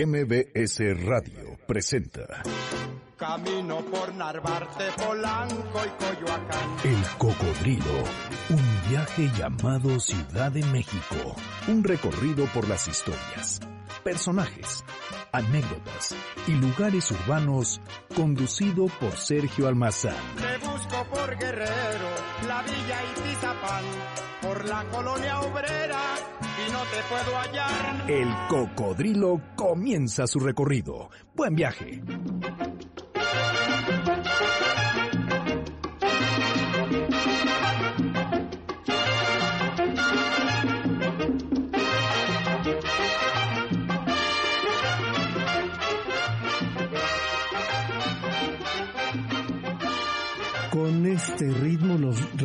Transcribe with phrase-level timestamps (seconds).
[0.00, 2.24] MBS Radio presenta
[3.16, 6.76] Camino por Narvarte, Polanco y Coyoacán.
[6.84, 8.04] El Cocodrilo,
[8.50, 11.34] un viaje llamado Ciudad de México,
[11.66, 13.58] un recorrido por las historias,
[14.04, 14.84] personajes,
[15.32, 16.14] anécdotas
[16.46, 17.80] y lugares urbanos
[18.14, 20.14] conducido por Sergio Almazán.
[20.36, 22.14] Te busco por Guerrero,
[22.46, 23.84] la Villa y Tizapán,
[24.42, 26.00] por la colonia obrera
[26.66, 28.10] y no te puedo hallar.
[28.10, 31.10] El Cocodrilo comienza su recorrido.
[31.34, 32.02] Buen viaje.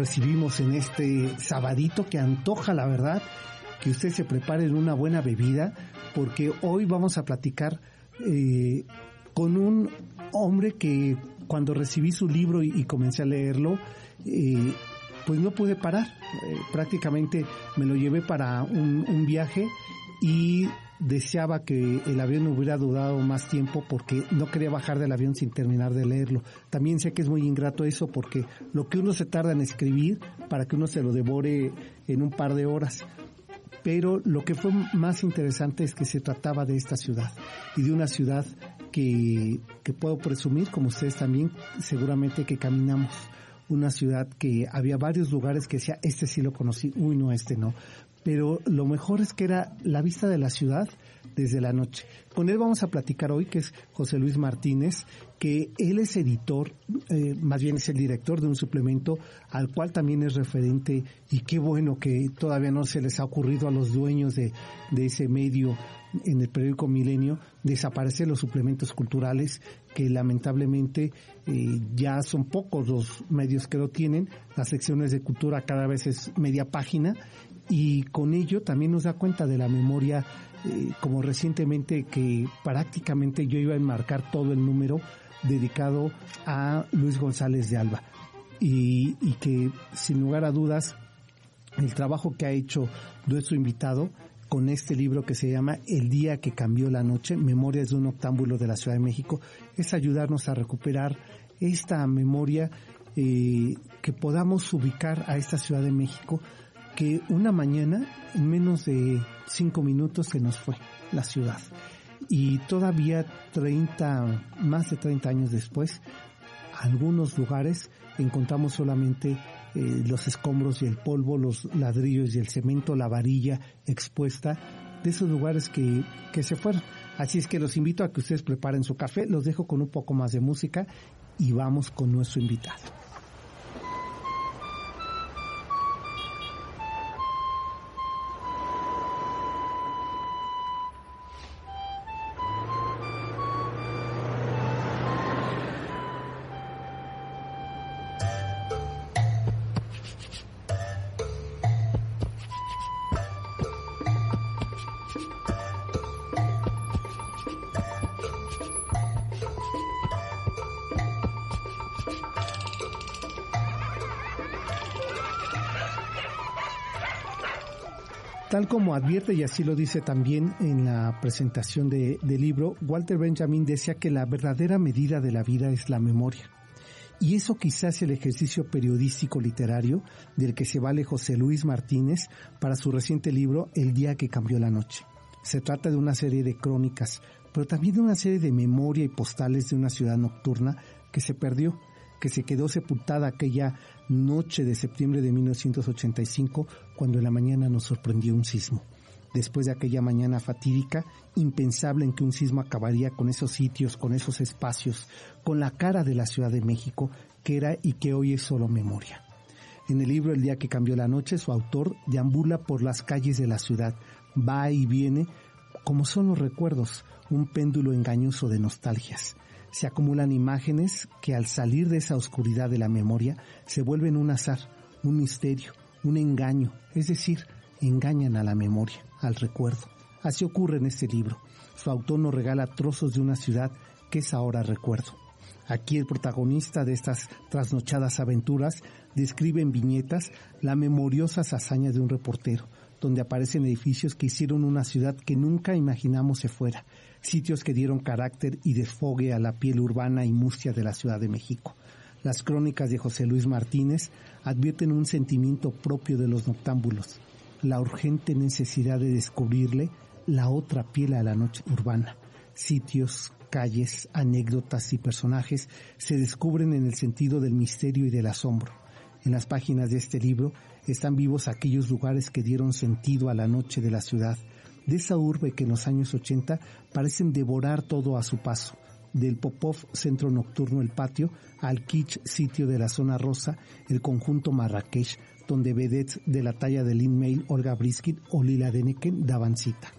[0.03, 3.21] Recibimos en este sabadito que antoja, la verdad,
[3.80, 5.73] que usted se prepare en una buena bebida,
[6.13, 7.80] porque hoy vamos a platicar
[8.27, 8.85] eh,
[9.34, 9.89] con un
[10.34, 11.16] hombre que
[11.47, 13.80] cuando recibí su libro y, comencé a leerlo,
[14.25, 14.73] eh,
[15.25, 16.06] pues no pude parar.
[16.06, 17.45] Eh, prácticamente
[17.78, 19.69] me lo llevé para un viaje
[20.22, 20.67] y
[21.06, 25.52] deseaba que el avión hubiera durado más tiempo porque no quería bajar del avión sin
[25.52, 26.44] terminar de leerlo.
[26.70, 30.20] También sé que es muy ingrato eso porque lo que uno se tarda en escribir
[30.50, 31.72] para que uno se lo devore
[32.08, 33.06] en un par de horas.
[33.84, 37.31] Pero lo que fue más interesante es que se trataba de esta ciudad
[37.76, 38.46] y de una ciudad
[38.92, 43.12] que, que puedo presumir, como ustedes también, seguramente que caminamos
[43.68, 47.58] una ciudad que había varios lugares que decía, este sí lo conocí, uy no, este
[47.58, 47.74] no.
[48.23, 50.88] Pero lo mejor es que era la vista de la ciudad
[51.35, 52.05] desde la noche.
[52.33, 55.05] Con él vamos a platicar hoy, que es José Luis Martínez,
[55.39, 56.73] que él es editor,
[57.09, 59.17] eh, más bien es el director de un suplemento
[59.49, 63.67] al cual también es referente y qué bueno que todavía no se les ha ocurrido
[63.67, 64.53] a los dueños de,
[64.91, 65.77] de ese medio
[66.25, 69.61] en el periódico Milenio desaparecer los suplementos culturales
[69.95, 71.11] que lamentablemente
[71.45, 74.29] eh, ya son pocos los medios que lo tienen.
[74.55, 77.16] Las secciones de cultura cada vez es media página
[77.69, 80.25] y con ello también nos da cuenta de la memoria
[80.66, 85.01] eh, como recientemente que prácticamente yo iba a enmarcar todo el número
[85.44, 86.12] dedicado
[86.46, 88.01] a Luis González de Alba.
[88.59, 90.96] Y, que sin lugar a dudas
[91.78, 92.88] el trabajo que ha hecho
[93.28, 94.09] nuestro invitado
[94.47, 98.07] con este libro que se llama El día que cambió la noche, Memorias de un
[98.07, 99.41] octámbulo de la Ciudad de México,
[99.75, 101.18] es ayudarnos a recuperar
[101.59, 102.72] esta memoria
[103.18, 106.40] eh, que podamos ubicar a esta Ciudad de México
[106.96, 110.76] que una mañana, en menos de cinco minutos, se nos fue
[111.12, 111.59] la ciudad.
[112.30, 116.02] Y todavía 30, más de 30 años después,
[116.80, 119.38] algunos lugares encontramos solamente
[119.76, 124.58] eh, los escombros y el polvo, los ladrillos y el cemento, la varilla expuesta
[125.04, 126.81] de esos lugares que, que se fueron.
[127.18, 129.90] Así es que los invito a que ustedes preparen su café, los dejo con un
[129.90, 130.88] poco más de música
[131.38, 133.03] y vamos con nuestro invitado.
[168.53, 173.18] Tal como advierte, y así lo dice también en la presentación de- del libro, Walter
[173.18, 176.52] Benjamin decía que la verdadera medida de la vida es la memoria.
[177.19, 180.03] Y eso quizás el ejercicio periodístico literario
[180.38, 182.28] del que se vale José Luis Martínez
[182.62, 185.03] para su reciente libro El día que cambió la noche.
[185.42, 187.24] Se trata de una serie de crónicas,
[187.56, 190.78] pero también de una serie de memoria y postales de una ciudad nocturna
[191.12, 191.80] que se perdió,
[192.22, 193.74] que se quedó sepultada aquella
[194.09, 198.84] noche de septiembre de 1985 cuando en la mañana nos sorprendió un sismo.
[199.34, 201.06] Después de aquella mañana fatídica,
[201.36, 205.07] impensable en que un sismo acabaría con esos sitios, con esos espacios,
[205.44, 207.10] con la cara de la Ciudad de México,
[207.44, 209.24] que era y que hoy es solo memoria.
[209.89, 213.38] En el libro El día que cambió la noche, su autor deambula por las calles
[213.38, 213.95] de la ciudad,
[214.38, 215.27] va y viene,
[215.83, 219.36] como son los recuerdos, un péndulo engañoso de nostalgias.
[219.74, 224.30] Se acumulan imágenes que al salir de esa oscuridad de la memoria se vuelven un
[224.30, 224.60] azar,
[225.02, 225.74] un misterio,
[226.04, 227.48] un engaño, es decir,
[227.81, 229.88] engañan a la memoria, al recuerdo.
[230.22, 231.40] Así ocurre en este libro.
[231.75, 233.72] Su autor nos regala trozos de una ciudad
[234.12, 235.18] que es ahora recuerdo.
[235.66, 238.84] Aquí el protagonista de estas trasnochadas aventuras
[239.16, 240.31] describe en viñetas
[240.62, 242.68] la memoriosas hazañas de un reportero,
[243.02, 246.86] donde aparecen edificios que hicieron una ciudad que nunca imaginamos se fuera,
[247.24, 251.20] sitios que dieron carácter y desfogue a la piel urbana y mustia de la Ciudad
[251.20, 251.75] de México.
[252.22, 254.12] Las crónicas de José Luis Martínez
[254.44, 257.20] advierten un sentimiento propio de los noctámbulos,
[257.62, 259.90] la urgente necesidad de descubrirle
[260.28, 262.16] la otra piel a la noche urbana.
[262.54, 268.72] Sitios, calles, anécdotas y personajes se descubren en el sentido del misterio y del asombro.
[269.25, 270.54] En las páginas de este libro
[270.88, 274.38] están vivos aquellos lugares que dieron sentido a la noche de la ciudad,
[274.85, 276.59] de esa urbe que en los años 80
[276.94, 278.75] parecen devorar todo a su paso,
[279.13, 281.30] del Popov Centro Nocturno El Patio
[281.62, 283.57] al Kitsch Sitio de la Zona Rosa,
[283.89, 289.25] el conjunto Marrakech, donde vedettes de la talla de Mail, Olga Briskin o Lila Deneken
[289.25, 289.94] daban cita.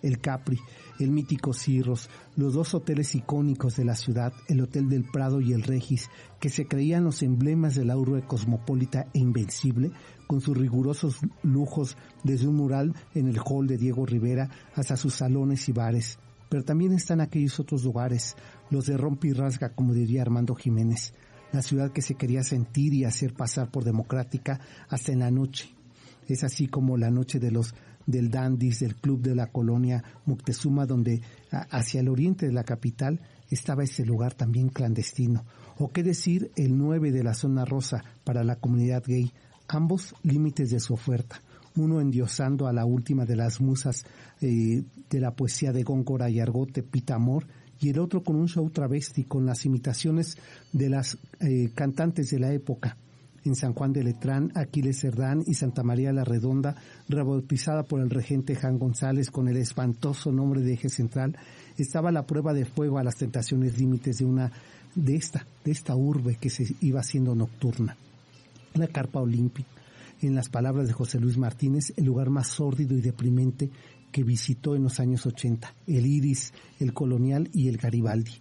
[0.00, 0.58] El Capri,
[1.00, 5.52] el mítico Cirros, los dos hoteles icónicos de la ciudad, el Hotel del Prado y
[5.52, 6.08] el Regis,
[6.38, 9.90] que se creían los emblemas de la urbe cosmopolita e invencible,
[10.28, 15.14] con sus rigurosos lujos desde un mural en el hall de Diego Rivera hasta sus
[15.14, 16.18] salones y bares.
[16.48, 18.36] Pero también están aquellos otros lugares,
[18.70, 21.14] los de rompe y rasga, como diría Armando Jiménez,
[21.50, 25.74] la ciudad que se quería sentir y hacer pasar por democrática hasta en la noche.
[26.28, 27.74] Es así como la noche de los
[28.06, 33.20] del Dandis, del club de la colonia Moctezuma, donde hacia el oriente de la capital
[33.50, 35.44] estaba ese lugar también clandestino.
[35.78, 39.32] O qué decir el 9 de la zona rosa para la comunidad gay,
[39.68, 41.40] ambos límites de su oferta,
[41.76, 44.04] uno endiosando a la última de las musas
[44.40, 47.46] eh, de la poesía de Góngora y Argote, Pita Amor,
[47.80, 50.36] y el otro con un show travesti con las imitaciones
[50.72, 52.96] de las eh, cantantes de la época.
[53.44, 56.74] En San Juan de Letrán, Aquiles Cerdán y Santa María la Redonda,
[57.08, 61.36] rebautizada por el regente Jan González con el espantoso nombre de eje central,
[61.76, 64.50] estaba la prueba de fuego a las tentaciones límites de una
[64.96, 67.96] de esta, de esta urbe que se iba haciendo nocturna
[68.74, 69.68] la carpa olímpica,
[70.20, 73.70] en las palabras de José Luis Martínez, el lugar más sórdido y deprimente
[74.10, 78.32] que visitó en los años 80, el Iris, el Colonial y el Garibaldi.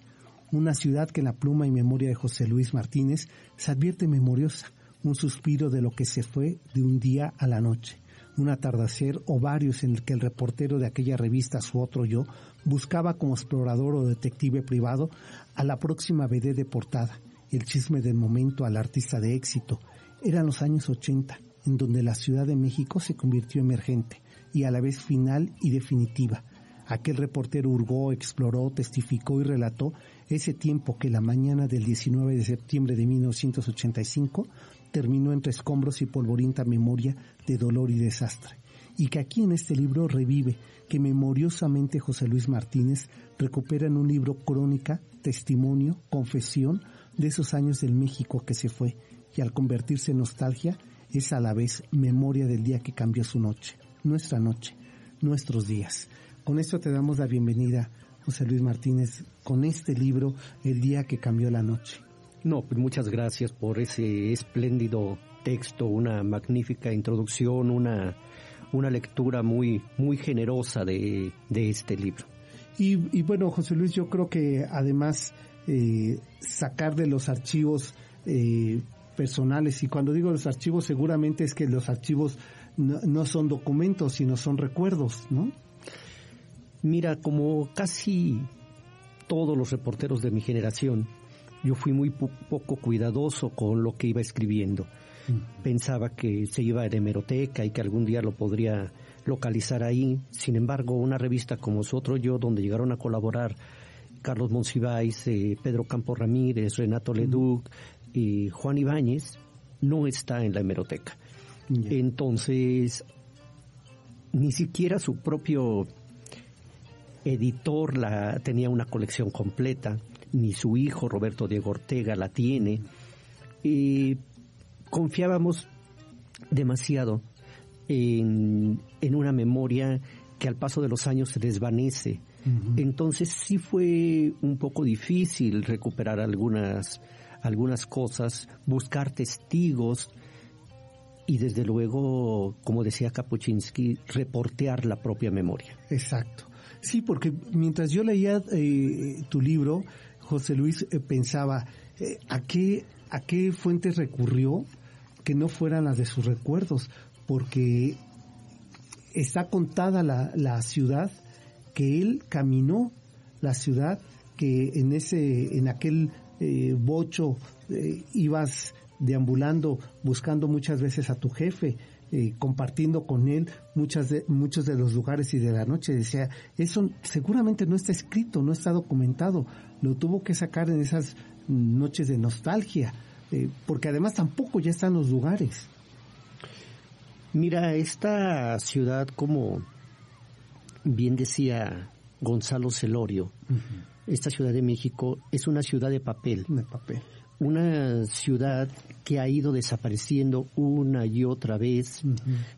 [0.51, 3.27] Una ciudad que en la pluma y memoria de José Luis Martínez
[3.57, 4.71] se advierte memoriosa,
[5.03, 7.99] un suspiro de lo que se fue de un día a la noche,
[8.37, 12.25] un atardecer o varios en el que el reportero de aquella revista Su Otro Yo
[12.63, 15.09] buscaba como explorador o detective privado
[15.55, 17.19] a la próxima BD de portada,
[17.51, 19.79] el chisme del momento al artista de éxito,
[20.27, 24.21] eran los años 80, en donde la Ciudad de México se convirtió emergente
[24.53, 26.43] y a la vez final y definitiva.
[26.85, 29.93] Aquel reportero hurgó, exploró, testificó y relató
[30.27, 34.47] ese tiempo que la mañana del 19 de septiembre de 1985
[34.91, 37.15] terminó entre escombros y polvorienta memoria
[37.45, 38.57] de dolor y desastre.
[38.97, 40.57] Y que aquí en este libro revive,
[40.89, 43.07] que memoriosamente José Luis Martínez
[43.37, 46.81] recupera en un libro crónica, testimonio, confesión
[47.15, 48.97] de esos años del México que se fue
[49.37, 50.77] y al convertirse en nostalgia
[51.13, 54.75] es a la vez memoria del día que cambió su noche, nuestra noche,
[55.21, 56.09] nuestros días.
[56.43, 57.89] Con esto te damos la bienvenida,
[58.25, 62.01] José Luis Martínez, con este libro, El día que cambió la noche.
[62.43, 68.17] No, pues muchas gracias por ese espléndido texto, una magnífica introducción, una,
[68.73, 72.25] una lectura muy, muy generosa de, este libro.
[72.79, 75.33] Y, bueno, José Luis, yo creo que además
[75.67, 77.95] eh, sacar de los archivos
[78.25, 78.81] eh,
[79.17, 79.83] personales.
[79.83, 82.37] Y cuando digo los archivos, seguramente es que los archivos
[82.77, 85.51] no, son documentos, sino son recuerdos, ¿no?
[86.83, 88.39] Mira, como casi
[89.27, 91.07] todos los reporteros de mi generación,
[91.63, 94.85] yo fui muy poco cuidadoso con lo que iba escribiendo.
[95.27, 95.63] Mm.
[95.63, 98.93] Pensaba que se iba a hemeroteca y que algún día lo podría
[99.25, 100.21] localizar ahí.
[100.29, 103.55] Sin embargo, una revista como su otro yo, donde llegaron a colaborar
[104.21, 107.15] Carlos Monsiváis, eh, Pedro Campos Ramírez, Renato mm.
[107.15, 107.69] Leduc,
[108.51, 109.37] Juan Ibáñez
[109.81, 111.17] no está en la hemeroteca.
[111.69, 113.03] Entonces,
[114.31, 115.85] ni siquiera su propio
[117.25, 119.97] editor la, tenía una colección completa,
[120.31, 122.81] ni su hijo Roberto Diego Ortega la tiene.
[123.63, 124.17] Y
[124.89, 125.67] confiábamos
[126.49, 127.21] demasiado
[127.87, 129.99] en, en, una memoria
[130.39, 132.21] que al paso de los años se desvanece.
[132.77, 137.01] Entonces sí fue un poco difícil recuperar algunas
[137.41, 140.09] algunas cosas, buscar testigos
[141.25, 145.77] y desde luego, como decía Kapuczynski, reportear la propia memoria.
[145.89, 146.45] Exacto.
[146.79, 149.83] Sí, porque mientras yo leía eh, tu libro,
[150.21, 151.65] José Luis eh, pensaba,
[151.99, 154.63] eh, ¿a, qué, ¿a qué fuentes recurrió
[155.23, 156.89] que no fueran las de sus recuerdos?
[157.25, 157.97] Porque
[159.13, 161.11] está contada la, la ciudad
[161.73, 162.91] que él caminó,
[163.41, 163.99] la ciudad
[164.37, 167.37] que en ese, en aquel eh, bocho,
[167.69, 171.77] eh, ibas deambulando buscando muchas veces a tu jefe,
[172.11, 175.93] eh, compartiendo con él muchas de, muchos de los lugares y de la noche.
[175.93, 179.45] Decía, eso seguramente no está escrito, no está documentado,
[179.81, 181.15] lo tuvo que sacar en esas
[181.47, 182.93] noches de nostalgia,
[183.31, 185.67] eh, porque además tampoco ya están los lugares.
[187.33, 189.61] Mira, esta ciudad, como
[190.85, 191.89] bien decía
[192.21, 193.31] Gonzalo Celorio,
[194.07, 196.45] esta Ciudad de México es una ciudad de papel.
[196.47, 197.01] De papel.
[197.39, 198.69] Una ciudad
[199.03, 202.01] que ha ido desapareciendo una y otra vez,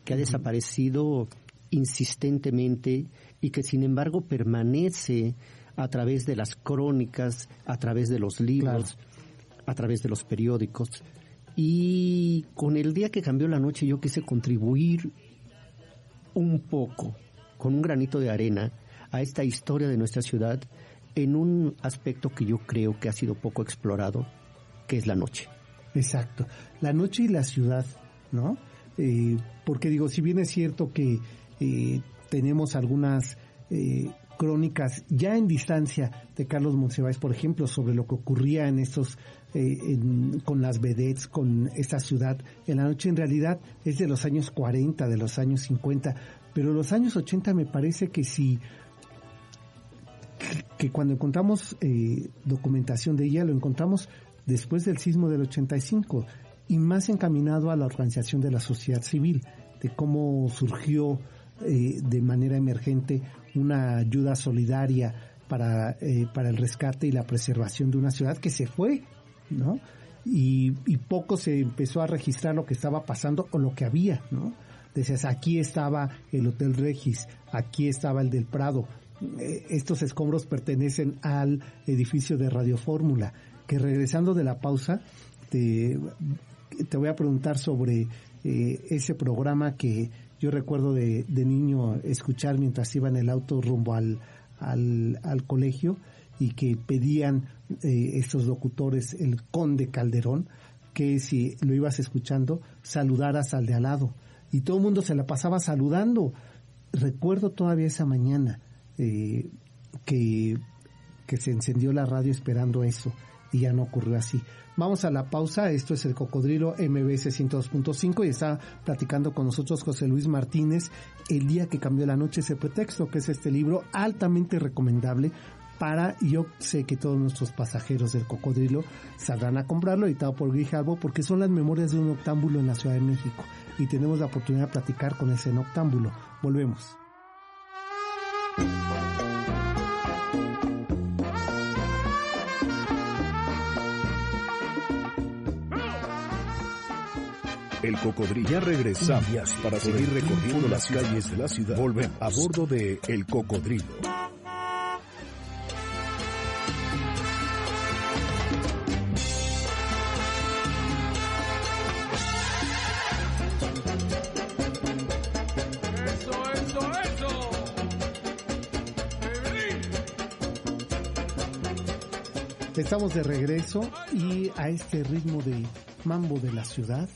[0.04, 1.28] que ha desaparecido
[1.70, 3.06] insistentemente
[3.40, 5.34] y que sin embargo permanece
[5.76, 8.96] a través de las crónicas, a través de los libros,
[9.66, 10.88] a través de los periódicos.
[11.56, 15.12] Y con el día que cambió la noche yo quise contribuir
[16.32, 17.14] un poco,
[17.58, 18.72] con un granito de arena,
[19.10, 20.60] a esta historia de nuestra ciudad
[21.14, 24.26] en un aspecto que yo creo que ha sido poco explorado,
[24.86, 25.48] que es la noche.
[25.94, 26.46] Exacto,
[26.80, 27.84] la noche y la ciudad,
[28.32, 28.56] ¿no?
[28.96, 31.18] Eh, porque digo, si bien es cierto que
[31.58, 33.38] eh, tenemos algunas
[33.70, 38.78] eh, crónicas ya en distancia de Carlos Monsiváis, por ejemplo, sobre lo que ocurría en
[38.78, 39.18] estos,
[40.44, 44.50] con las vedettes, con esta ciudad en la noche, en realidad es de los años
[44.52, 46.14] 40, de los años 50,
[46.54, 48.60] pero los años 80 me parece que si
[50.80, 54.08] que cuando encontramos eh, documentación de ella lo encontramos
[54.46, 56.24] después del sismo del 85
[56.68, 59.42] y más encaminado a la organización de la sociedad civil,
[59.82, 61.20] de cómo surgió
[61.66, 63.20] eh, de manera emergente
[63.54, 65.14] una ayuda solidaria
[65.48, 69.02] para, eh, para el rescate y la preservación de una ciudad que se fue,
[69.50, 69.78] ¿no?
[70.24, 74.22] Y, y, poco se empezó a registrar lo que estaba pasando o lo que había,
[74.30, 74.54] ¿no?
[74.94, 78.86] Decías, aquí estaba el Hotel Regis, aquí estaba el del Prado,
[79.38, 83.32] eh, estos escombros pertenecen al edificio de Radio Fórmula,
[83.66, 85.02] que regresando de la pausa,
[85.50, 85.98] te,
[86.96, 88.08] voy a preguntar sobre
[88.44, 93.92] eh, ese programa que yo recuerdo de, niño escuchar mientras iba en el auto rumbo
[93.92, 94.20] al,
[94.58, 95.98] al, colegio
[96.38, 97.48] y que pedían
[97.82, 100.48] eh, estos locutores, el conde Calderón,
[100.94, 104.14] que si lo ibas escuchando, saludaras al de al lado.
[104.50, 106.32] Y todo el mundo se la pasaba saludando.
[106.92, 108.60] Recuerdo todavía esa mañana
[108.98, 109.50] eh,
[110.04, 110.58] que,
[111.26, 113.12] que se encendió la radio esperando eso
[113.52, 114.40] y ya no ocurrió así.
[114.76, 119.82] Vamos a la pausa, esto es el Cocodrilo MBS 102.5 y está platicando con nosotros
[119.82, 120.90] José Luis Martínez,
[121.28, 125.32] El día que cambió la noche, ese pretexto, que es este libro altamente recomendable
[125.78, 128.84] para, yo sé que todos nuestros pasajeros del Cocodrilo
[129.16, 132.74] saldrán a comprarlo, editado por Grijalbo, porque son las memorias de un octámbulo en la
[132.74, 133.44] Ciudad de México
[133.78, 136.12] y tenemos la oportunidad de platicar con ese octámbulo.
[136.42, 136.99] Volvemos.
[147.90, 148.48] El cocodrilo.
[148.48, 151.76] Ya regresamos para seguir recorriendo las calles de la ciudad.
[151.76, 153.84] Volvemos a bordo de El Cocodrilo.
[172.76, 175.66] Estamos de regreso y a este ritmo de
[176.04, 177.08] mambo de la ciudad,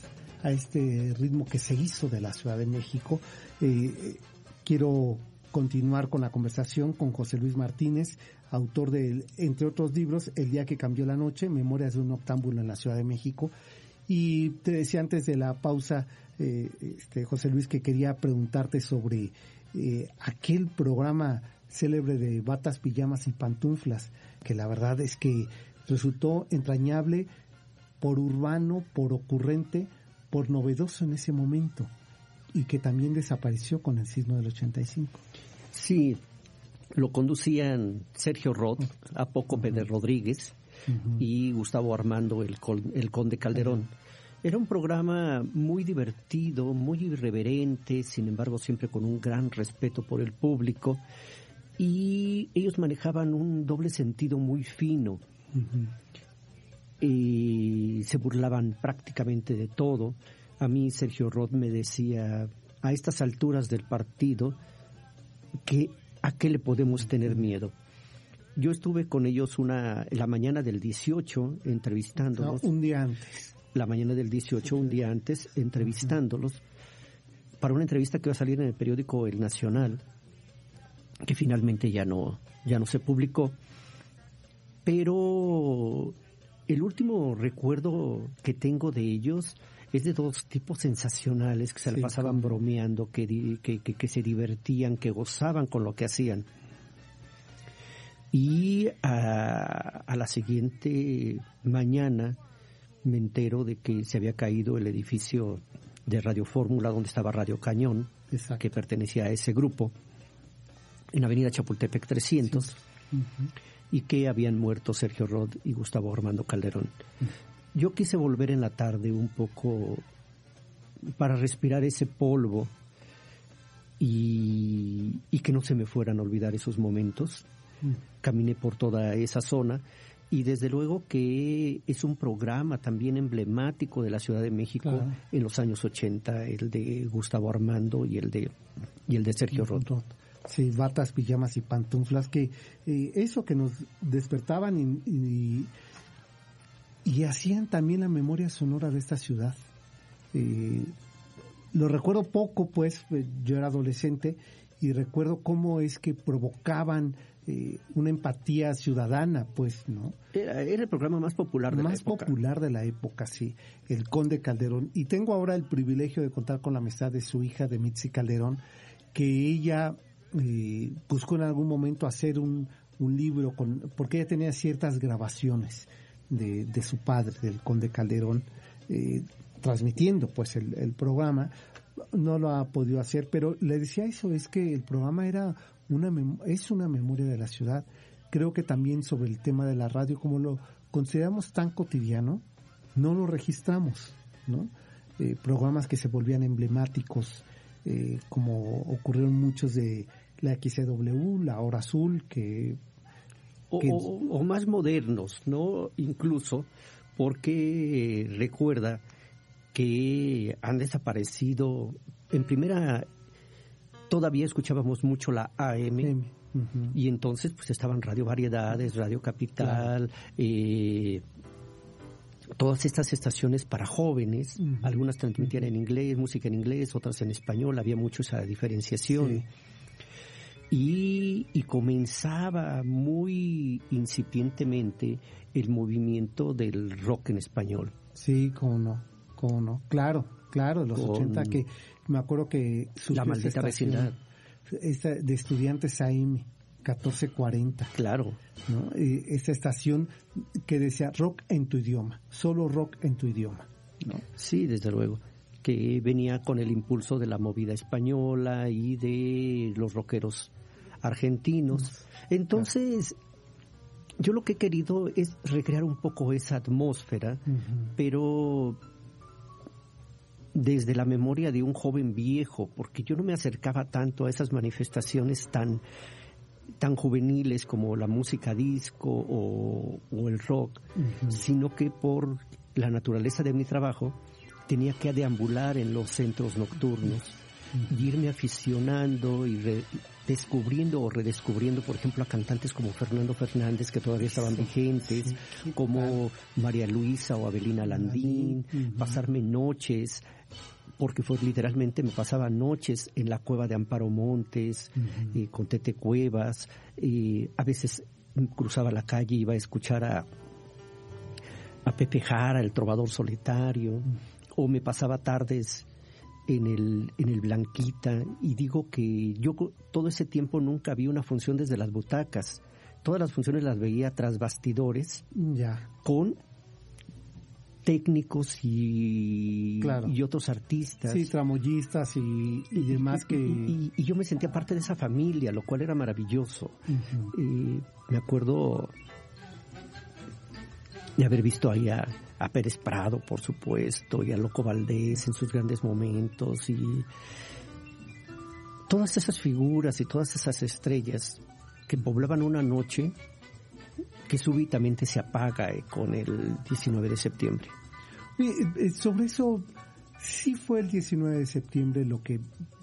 [0.45, 3.19] a este ritmo que se hizo de la Ciudad de México,
[3.61, 4.15] eh,
[4.63, 5.17] quiero
[5.51, 8.19] continuar con la conversación con José Luis Martínez,
[8.51, 12.61] autor de, entre otros libros, El día que cambió la noche, Memorias de un octámbulo
[12.61, 13.49] en la Ciudad de México.
[14.07, 16.05] Y te decía antes de la pausa,
[16.37, 19.31] eh, este, José Luis, que quería preguntarte sobre
[19.73, 24.11] eh, aquel programa célebre de batas, pijamas y pantuflas,
[24.43, 25.47] que la verdad es que
[25.87, 27.25] resultó entrañable
[27.99, 29.87] por urbano, por ocurrente,
[30.29, 31.87] por novedoso en ese momento
[32.53, 35.11] y que también desapareció con el sismo del 85.
[35.71, 36.17] Sí,
[36.93, 40.53] lo conducían Sergio Roth, a poco Pérez Rodríguez
[41.19, 42.57] y Gustavo Armando, el,
[42.93, 43.87] el conde Calderón.
[44.43, 50.21] Era un programa muy divertido, muy irreverente, sin embargo siempre con un gran respeto por
[50.21, 50.97] el público
[51.77, 55.19] y ellos manejaban un doble sentido muy fino
[56.99, 60.15] y se burlaban prácticamente de todo.
[60.59, 62.47] A mí Sergio Roth me decía,
[62.81, 64.55] a estas alturas del partido,
[65.65, 65.89] que
[66.21, 67.71] ¿a qué le podemos tener miedo?
[68.55, 72.63] Yo estuve con ellos una la mañana del 18 entrevistándolos.
[72.63, 73.55] un día antes.
[73.73, 76.53] La mañana del 18, un día antes, entrevistándolos
[77.59, 80.01] para una entrevista que iba a salir en el periódico El Nacional
[81.25, 83.51] que finalmente ya no, ya no se publicó.
[84.83, 86.13] Pero
[86.67, 89.55] el último recuerdo que tengo de ellos
[89.93, 94.97] es de dos tipos sensacionales que se le pasaban bromeando, que, que, que, se divertían,
[94.97, 96.45] que gozaban con lo que hacían.
[98.31, 102.37] Y a, a, la siguiente mañana
[103.05, 105.61] me entero de que se había caído el edificio
[106.05, 108.09] de Radio Fórmula donde estaba Radio Cañón,
[108.59, 109.91] que pertenecía a ese grupo,
[111.13, 112.75] en Avenida Chapultepec 300,
[113.95, 116.89] y que habían muerto Sergio Rod y Gustavo Armando Calderón.
[117.73, 119.95] Yo quise volver en la tarde un poco
[121.17, 122.67] para respirar ese polvo
[123.97, 127.45] y, que no se me fueran a olvidar esos momentos.
[127.81, 127.91] Mm.
[128.19, 129.79] Caminé por toda esa zona
[130.29, 134.91] y desde luego que es un programa también emblemático de la Ciudad de México
[135.31, 138.51] en los años 80, el de Gustavo Armando y el de,
[139.07, 140.03] y el de Sergio Rod.
[140.47, 142.51] Sí, batas, pijamas y pantuflas, que
[142.85, 143.71] eh, eso que nos
[144.01, 145.65] despertaban y
[147.05, 149.55] y hacían también la memoria sonora de esta ciudad.
[150.33, 150.83] Eh,
[151.71, 154.35] lo recuerdo poco, pues eh, yo era adolescente
[154.81, 157.15] y recuerdo cómo es que provocaban
[157.47, 160.13] eh, una empatía ciudadana, pues, ¿no?
[160.33, 162.11] Era, el programa más popular de la época.
[162.15, 163.55] Más popular de la época, sí,
[163.87, 164.89] el Conde Calderón.
[164.95, 168.09] Y tengo ahora el privilegio de contar con la amistad de su hija, de Mitzi
[168.09, 168.57] Calderón,
[169.13, 169.95] que ella
[171.07, 172.67] buscó en algún momento hacer un,
[172.99, 175.87] un libro, con, porque ella tenía ciertas grabaciones
[176.29, 178.43] de, de su padre, del conde Calderón,
[178.89, 179.23] eh,
[179.61, 181.51] transmitiendo pues el, el, programa.
[182.11, 185.55] No lo ha podido hacer, pero le decía eso, es que el programa era
[185.89, 186.11] una
[186.45, 187.85] es una memoria de la ciudad.
[188.29, 190.59] Creo que también sobre el tema de la radio, como lo
[190.91, 192.41] consideramos tan cotidiano,
[192.95, 194.13] no lo registramos,
[194.47, 194.67] ¿no?
[195.19, 197.43] Eh, programas que se volvían emblemáticos,
[197.85, 200.05] eh, como ocurrieron muchos de
[200.45, 202.77] la XCW, la Hora Azul, que
[203.69, 205.91] o, más modernos, ¿no?
[205.97, 206.65] Incluso
[207.17, 209.01] porque recuerda
[209.73, 211.93] que han desaparecido,
[212.31, 213.05] en primera,
[214.09, 216.25] todavía escuchábamos mucho la AM,
[216.93, 221.21] y entonces pues estaban Radio Variedades, Radio Capital, eh,
[222.55, 227.77] todas estas estaciones para jóvenes, algunas transmitían en inglés, música en inglés, otras en español,
[227.77, 229.43] había mucho esa diferenciación.
[230.69, 235.19] Y, comenzaba muy incipientemente
[235.53, 237.91] el movimiento del rock en español.
[238.13, 239.03] Sí, cómo no,
[239.35, 239.81] cómo no.
[239.89, 241.65] Claro, claro, los 80 que
[242.07, 244.13] me acuerdo que la maldita vecindad
[244.71, 246.43] de estudiantes AIM
[246.85, 247.87] 1440.
[247.95, 248.33] Claro.
[248.67, 248.91] ¿no?
[248.95, 250.09] Esta estación
[250.65, 253.67] que decía rock en tu idioma, solo rock en tu idioma.
[254.05, 254.15] ¿no?
[254.35, 255.19] Sí, desde luego
[255.65, 260.51] que venía con el impulso de la movida española y de los rockeros
[261.05, 262.05] argentinos.
[262.29, 263.15] Entonces,
[264.17, 267.37] yo lo que he querido es recrear un poco esa atmósfera,
[267.95, 268.77] pero
[270.53, 274.53] desde la memoria de un joven viejo, porque yo no me acercaba tanto a esas
[274.53, 275.81] manifestaciones tan
[276.79, 280.81] tan juveniles como la música disco o, el rock,
[281.29, 282.37] sino que por
[282.73, 284.13] la naturaleza de mi trabajo
[284.67, 287.21] tenía que deambular en los centros nocturnos
[287.97, 289.55] y irme aficionando y
[290.27, 295.35] descubriendo o redescubriendo, por ejemplo, a cantantes como Fernando Fernández, que todavía estaban vigentes,
[295.73, 298.65] como María Luisa o Abelina Landín,
[298.97, 300.23] pasarme noches,
[300.97, 304.91] porque fue literalmente me pasaba noches en la cueva de Amparo Montes,
[305.33, 308.03] eh, con Tete Cuevas, y a veces
[308.55, 310.25] cruzaba la calle y iba a escuchar a,
[311.85, 314.01] a Pepe Jara, el trovador solitario
[314.55, 315.85] o me pasaba tardes
[316.47, 319.55] en el, en el Blanquita y digo que yo
[319.91, 322.61] todo ese tiempo nunca vi una función desde las butacas.
[323.03, 325.89] Todas las funciones las veía tras bastidores ya.
[326.03, 326.35] con
[327.83, 331.13] técnicos y, y otros artistas.
[331.13, 333.37] Sí, tramoyistas y, demás que...
[333.37, 336.71] Y, yo me sentía parte de esa familia, lo cual era maravilloso.
[337.37, 338.89] Eh, me acuerdo
[341.15, 342.07] de haber visto ahí a,
[342.39, 347.03] a Pérez Prado, por supuesto, y a Loco Valdés en sus grandes momentos, y
[348.89, 351.41] todas esas figuras y todas esas estrellas
[351.87, 353.11] que poblaban una noche
[354.27, 357.67] que súbitamente se apaga eh, con el 19 de septiembre.
[358.39, 359.63] Eh, sobre eso,
[360.19, 362.39] sí fue el 19 de septiembre lo que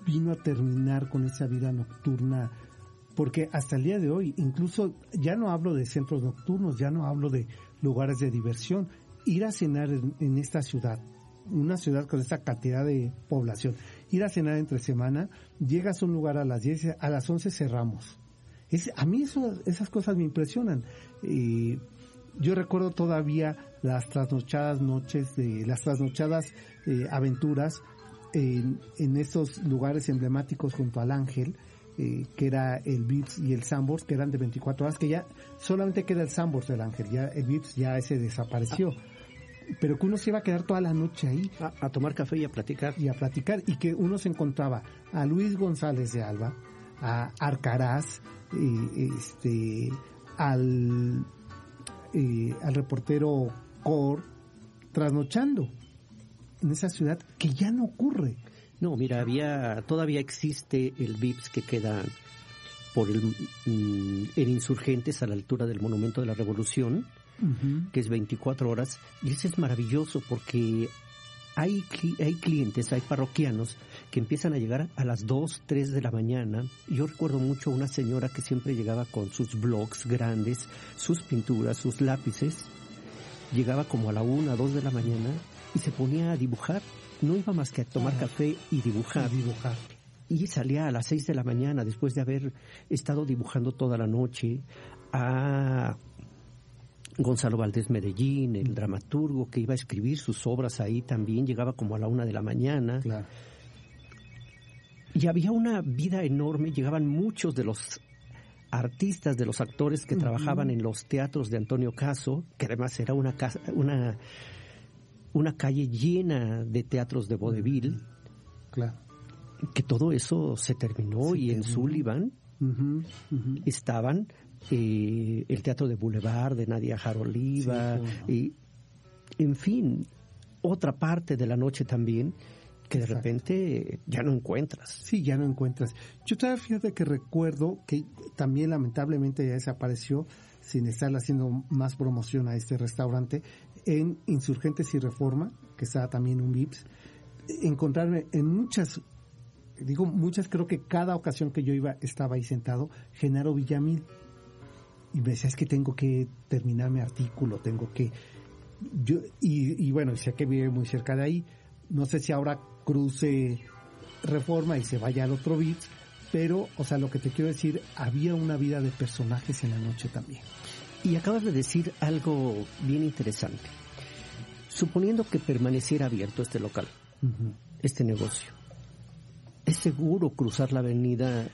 [0.06, 2.50] vino a terminar con esa vida nocturna
[3.14, 7.06] porque hasta el día de hoy, incluso ya no hablo de centros nocturnos, ya no
[7.06, 7.46] hablo de
[7.82, 8.88] lugares de diversión,
[9.24, 11.00] ir a cenar en, esta ciudad,
[11.50, 13.76] una ciudad con esta cantidad de población,
[14.10, 17.50] ir a cenar entre semana, llegas a un lugar a las 10, a las 11
[17.50, 18.18] cerramos.
[18.70, 19.24] Es, a mí
[19.66, 20.84] esas cosas me impresionan.
[21.22, 26.46] yo recuerdo todavía las trasnochadas noches, de las trasnochadas
[26.86, 27.82] eh, aventuras
[28.32, 31.56] en, en estos lugares emblemáticos junto al Ángel,
[31.98, 35.26] eh, que era el Vips y el Sambors, que eran de 24 horas, que ya
[35.58, 38.92] solamente queda el Sambors del Ángel, ya el Vips ya ese desapareció.
[39.80, 41.50] Pero que uno se iba a quedar toda la noche ahí.
[41.58, 42.94] A, tomar café y a platicar.
[42.98, 46.54] Y a platicar, y que uno se encontraba a Luis González de Alba,
[47.00, 48.20] a Arcaraz,
[48.54, 49.90] eh, este,
[50.36, 51.24] al,
[52.14, 53.48] eh, al reportero
[53.82, 54.22] Cor,
[54.92, 55.68] trasnochando
[56.62, 58.36] en esa ciudad que ya no ocurre.
[58.80, 62.02] No, mira, había, todavía existe el VIPS que queda
[62.94, 63.22] por el,
[63.66, 67.06] mm, en Insurgentes a la altura del Monumento de la Revolución,
[67.92, 70.88] que es 24 horas, y ese es maravilloso porque
[71.56, 71.84] hay,
[72.20, 73.76] hay clientes, hay parroquianos
[74.10, 76.64] que empiezan a llegar a las 2, 3 de la mañana.
[76.88, 81.76] Yo recuerdo mucho a una señora que siempre llegaba con sus blogs grandes, sus pinturas,
[81.76, 82.64] sus lápices.
[83.52, 85.30] Llegaba como a la 1, 2 de la mañana
[85.74, 86.80] y se ponía a dibujar
[87.22, 89.30] no iba más que a tomar café y dibujar.
[89.30, 89.76] dibujar.
[90.28, 92.52] Y salía a las seis de la mañana después de haber
[92.90, 94.60] estado dibujando toda la noche
[95.12, 95.96] a
[97.18, 101.94] Gonzalo Valdés Medellín, el dramaturgo que iba a escribir sus obras ahí también, llegaba como
[101.94, 103.00] a la una de la mañana.
[105.14, 108.00] Y había una vida enorme, llegaban muchos de los
[108.70, 113.12] artistas, de los actores que trabajaban en los teatros de Antonio Caso, que además era
[113.12, 114.16] una, casa, una
[115.32, 118.02] una calle llena de teatros de vodevil.
[118.70, 118.94] Claro.
[119.74, 122.32] Que todo eso se terminó y en Sullivan
[123.64, 124.28] estaban
[124.70, 128.54] eh, el teatro de Boulevard de Nadia Jaroliva y
[129.38, 130.06] en fin,
[130.60, 132.34] otra parte de la noche también
[132.88, 134.90] que de repente ya no encuentras.
[135.02, 135.94] Sí, ya no encuentras.
[136.26, 138.04] Yo todavía fíjate que recuerdo que
[138.36, 140.26] también lamentablemente ya desapareció
[140.60, 143.42] sin estar haciendo más promoción a este restaurante,
[143.86, 146.84] en Insurgentes y Reforma, que estaba también un VIPS,
[147.62, 149.00] encontrarme en muchas,
[149.78, 154.04] digo muchas, creo que cada ocasión que yo iba estaba ahí sentado, Genaro Villamil.
[155.14, 158.10] Y me decía, es que tengo que terminar mi artículo, tengo que...
[159.04, 161.44] Yo, y, y bueno, decía que vive muy cerca de ahí.
[161.90, 163.60] No sé si ahora cruce
[164.22, 165.88] Reforma y se vaya al otro VIPS,
[166.30, 169.78] pero, o sea, lo que te quiero decir, había una vida de personajes en la
[169.78, 170.42] noche también.
[171.04, 173.68] Y acabas de decir algo bien interesante.
[174.68, 176.86] Suponiendo que permaneciera abierto este local,
[177.82, 178.52] este negocio,
[179.66, 181.48] ¿es seguro cruzar la avenida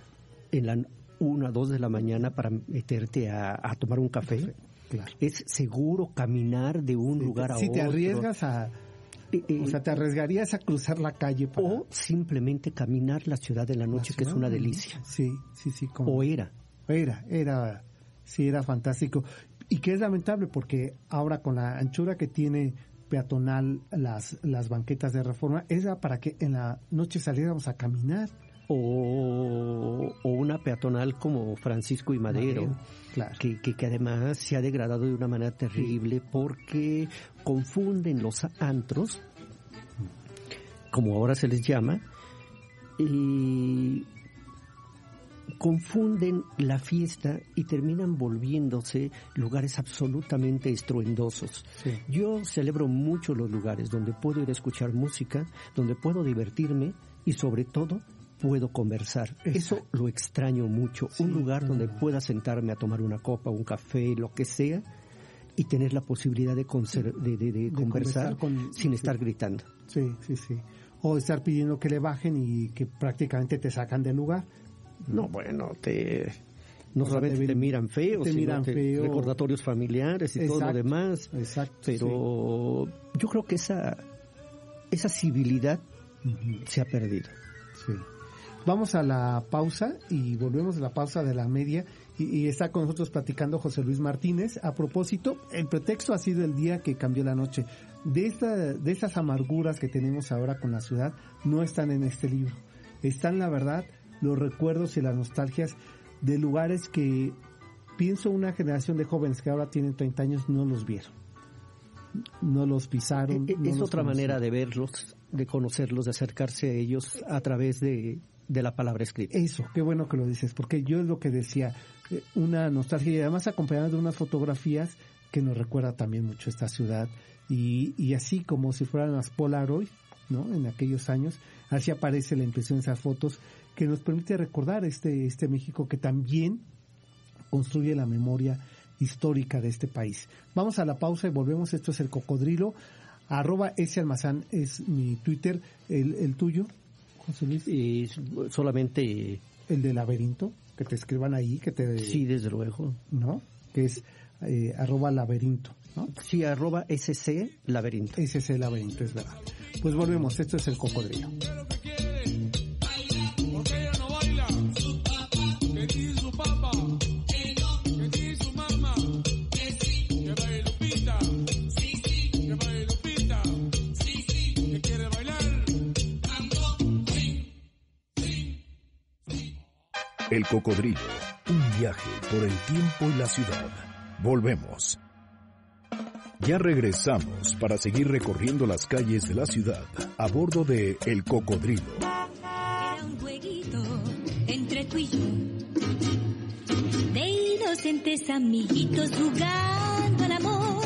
[0.53, 0.79] en la
[1.21, 4.55] 1 o 2 de la mañana para meterte a, tomar un café?
[5.21, 7.67] ¿Es seguro caminar de un lugar a otro?
[7.67, 8.71] Si te arriesgas a...
[9.31, 13.67] Eh, eh, o sea, te arriesgarías a cruzar la calle O simplemente caminar la ciudad
[13.67, 15.03] de la noche, que es una delicia.
[15.05, 15.87] Sí, sí, sí.
[15.99, 16.51] O era.
[16.89, 17.85] Era, era
[18.29, 19.25] sí era fantástico.
[19.69, 22.75] Y que es lamentable porque ahora con la anchura que tiene
[23.09, 28.29] peatonal las, las banquetas de reforma, era para que en la noche saliéramos a caminar.
[28.71, 32.69] O, o una peatonal como Francisco y Madero,
[33.41, 37.09] que, que, además se ha degradado de una manera terrible porque
[37.45, 39.23] confunden los antros,
[40.91, 42.01] como ahora se les llama,
[42.99, 44.05] y
[45.59, 51.65] confunden la fiesta y terminan volviéndose lugares absolutamente estruendosos.
[52.09, 56.93] Yo celebro mucho los lugares donde puedo ir a escuchar música, donde puedo divertirme
[57.25, 58.01] y sobre todo
[58.41, 59.37] puedo conversar.
[59.45, 61.09] Eso lo extraño mucho.
[61.19, 64.83] Un lugar donde pueda sentarme a tomar una copa, un café, lo que sea,
[65.57, 68.37] y tener la posibilidad de, de, conversar,
[68.73, 69.65] sin estar gritando.
[69.87, 70.57] Sí, sí, sí.
[71.03, 74.45] O estar pidiendo que le bajen y que prácticamente te sacan del lugar.
[75.07, 76.31] No, bueno, te
[76.95, 79.03] no solamente te, miran feo, te miran feo.
[79.03, 81.31] recordatorios familiares y todo lo demás.
[81.33, 81.79] Exacto.
[81.85, 83.97] Pero yo creo que esa
[84.91, 85.81] esa civilidad
[86.67, 87.29] se ha perdido.
[87.87, 87.93] Sí.
[88.69, 91.87] Vamos a la pausa y volvemos a la pausa de la media
[92.19, 94.61] y, está con nosotros platicando José Luis Martínez.
[94.63, 97.65] A propósito, el pretexto ha sido el día que cambió la noche.
[98.05, 101.15] De, esta, de estas amarguras que tenemos ahora con la ciudad,
[101.47, 102.55] no están en este libro.
[103.03, 103.87] Están, la verdad,
[104.21, 105.75] los recuerdos y las nostalgias
[106.21, 107.33] de lugares que
[107.97, 111.13] pienso una generación de jóvenes que ahora tienen 30 años no los vieron.
[112.43, 113.49] No los pisaron.
[113.49, 117.81] E, e, es, otra manera de verlos, de conocerlos, de acercarse a ellos a través
[117.81, 119.39] de, la palabra escrita.
[119.39, 121.75] Eso, qué bueno que lo dices, porque yo es lo que decía,
[122.11, 124.91] eh, una nostalgia y además acompañada de unas fotografías
[125.31, 127.09] que nos recuerda también mucho esta ciudad
[127.49, 129.89] y, y así como si fueran las Polaroid,
[130.29, 130.53] ¿no?
[130.55, 131.39] En aquellos años,
[131.71, 133.39] así aparece la impresión de esas fotos
[133.75, 136.61] que nos permite recordar este, este México que también
[137.51, 138.59] construye la memoria,
[139.01, 140.29] histórica de este país.
[140.55, 141.73] Vamos a la pausa y volvemos.
[141.75, 142.75] Esto es el cocodrilo.
[143.29, 145.61] Arroba ese almazán es mi Twitter.
[145.89, 146.67] ¿El, el tuyo?
[147.67, 148.09] Y
[148.51, 149.41] solamente...
[149.69, 151.99] El de laberinto, que te escriban ahí, que te...
[151.99, 152.95] Sí, desde luego.
[153.11, 153.43] ¿No?
[153.75, 154.03] Que es
[154.41, 156.09] eh, arroba laberinto, ¿no?
[156.23, 158.21] Sí, arroba SC laberinto.
[158.21, 159.37] SC laberinto, es verdad.
[159.83, 161.29] Pues volvemos, esto es el cocodrilo.
[180.39, 181.01] El cocodrilo,
[181.51, 183.71] un viaje por el tiempo y la ciudad.
[184.23, 185.01] Volvemos.
[186.39, 189.83] Ya regresamos para seguir recorriendo las calles de la ciudad
[190.17, 191.83] a bordo de El Cocodrilo.
[191.99, 193.83] Era un jueguito
[194.47, 195.19] entre tú y yo.
[197.15, 200.85] De inocentes amiguitos jugando al amor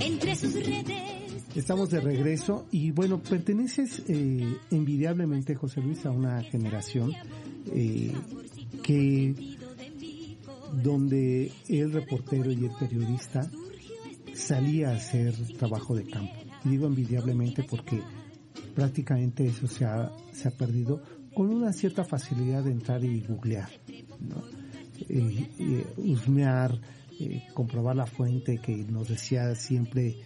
[0.00, 1.46] entre sus redes.
[1.54, 7.12] Estamos de regreso y bueno, perteneces eh, envidiablemente, José Luis, a una generación
[7.74, 8.12] eh,
[8.82, 9.56] que
[10.82, 13.48] donde el reportero y el periodista
[14.34, 16.34] salía a hacer trabajo de campo.
[16.64, 18.00] Y digo envidiablemente porque
[18.74, 21.02] prácticamente eso se ha, se ha perdido
[21.34, 23.68] con una cierta facilidad de entrar y googlear,
[24.20, 24.42] ¿no?
[25.08, 26.78] Eh, eh, husmear,
[27.18, 30.16] eh, comprobar la fuente que nos decía siempre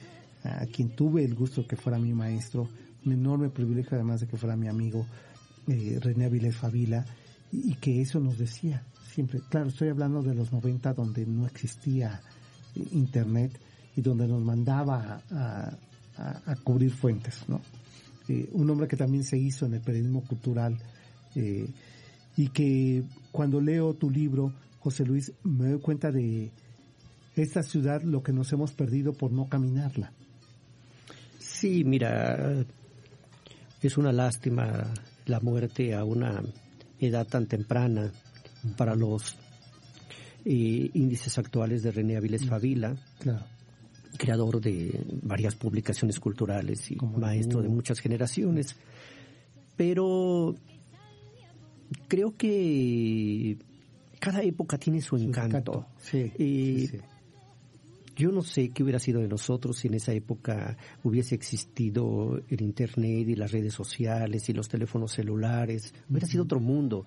[0.43, 2.69] a quien tuve el gusto que fuera mi maestro,
[3.05, 5.07] un enorme privilegio además de que fuera mi amigo
[5.67, 7.05] René Avilés Favila,
[7.65, 9.41] y que eso nos decía siempre.
[9.49, 12.21] Claro, estoy hablando de los 90 donde no existía
[12.93, 13.59] internet
[13.97, 17.61] y donde nos mandaba a cubrir fuentes, ¿no?
[18.29, 20.77] Eh, un hombre que también se hizo en el periodismo cultural
[21.37, 21.69] eh,
[22.37, 26.51] y que cuando leo tu libro, José Luis, me doy cuenta de
[27.37, 30.13] esta ciudad, lo que nos hemos perdido por no caminarla.
[31.39, 32.65] Sí, mira,
[33.81, 34.93] es una lástima
[35.27, 36.43] la muerte a una
[37.01, 38.11] edad tan temprana
[38.77, 39.37] para los
[40.45, 43.45] eh, índices actuales de René Avilés Favila, Claro.
[44.17, 48.75] creador de varias publicaciones culturales y Como maestro de muchas generaciones.
[49.77, 50.55] Pero
[52.09, 53.59] creo que
[54.19, 55.87] cada época tiene su encanto.
[55.99, 56.99] Sí, Y sí, sí.
[58.17, 62.63] Yo no sé qué hubiera sido de nosotros si en esa época hubiese existido el
[62.63, 65.95] Internet y las redes sociales y los teléfonos celulares.
[66.09, 67.05] Hubiera sido otro mundo.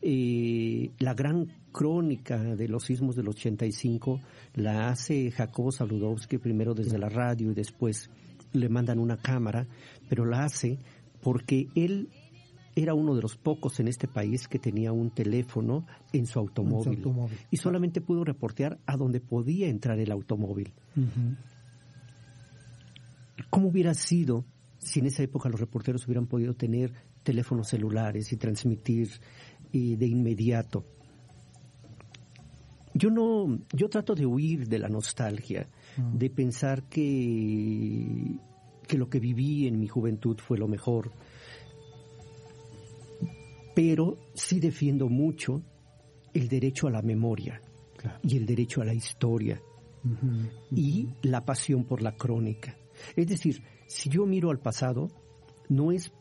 [0.00, 4.20] Eh, la gran crónica de los sismos del 85
[4.54, 8.08] la hace Jacobo Saludowski primero desde la radio y después
[8.52, 9.66] le mandan una cámara,
[10.08, 10.78] pero la hace
[11.20, 12.10] porque él
[12.76, 16.96] era uno de los pocos en este país que tenía un teléfono en su automóvil,
[16.98, 17.38] automóvil.
[17.50, 20.72] y solamente pudo reportear a donde podía entrar el automóvil.
[23.50, 24.44] ¿Cómo hubiera sido
[24.78, 29.08] si en esa época los reporteros hubieran podido tener teléfonos celulares y transmitir
[29.72, 30.84] de inmediato?
[32.96, 36.18] Yo no, yo trato de huir de la nostalgia, Mm.
[36.18, 38.36] de pensar que,
[38.88, 41.12] que lo que viví en mi juventud fue lo mejor,
[43.74, 45.62] pero sí defiendo mucho
[46.32, 47.60] el derecho a la memoria
[47.96, 48.18] Claro.
[48.22, 49.60] y el derecho a la historia
[50.70, 52.76] y la pasión por la crónica.
[53.16, 55.08] Es decir, si yo miro al pasado,
[55.70, 56.12] no es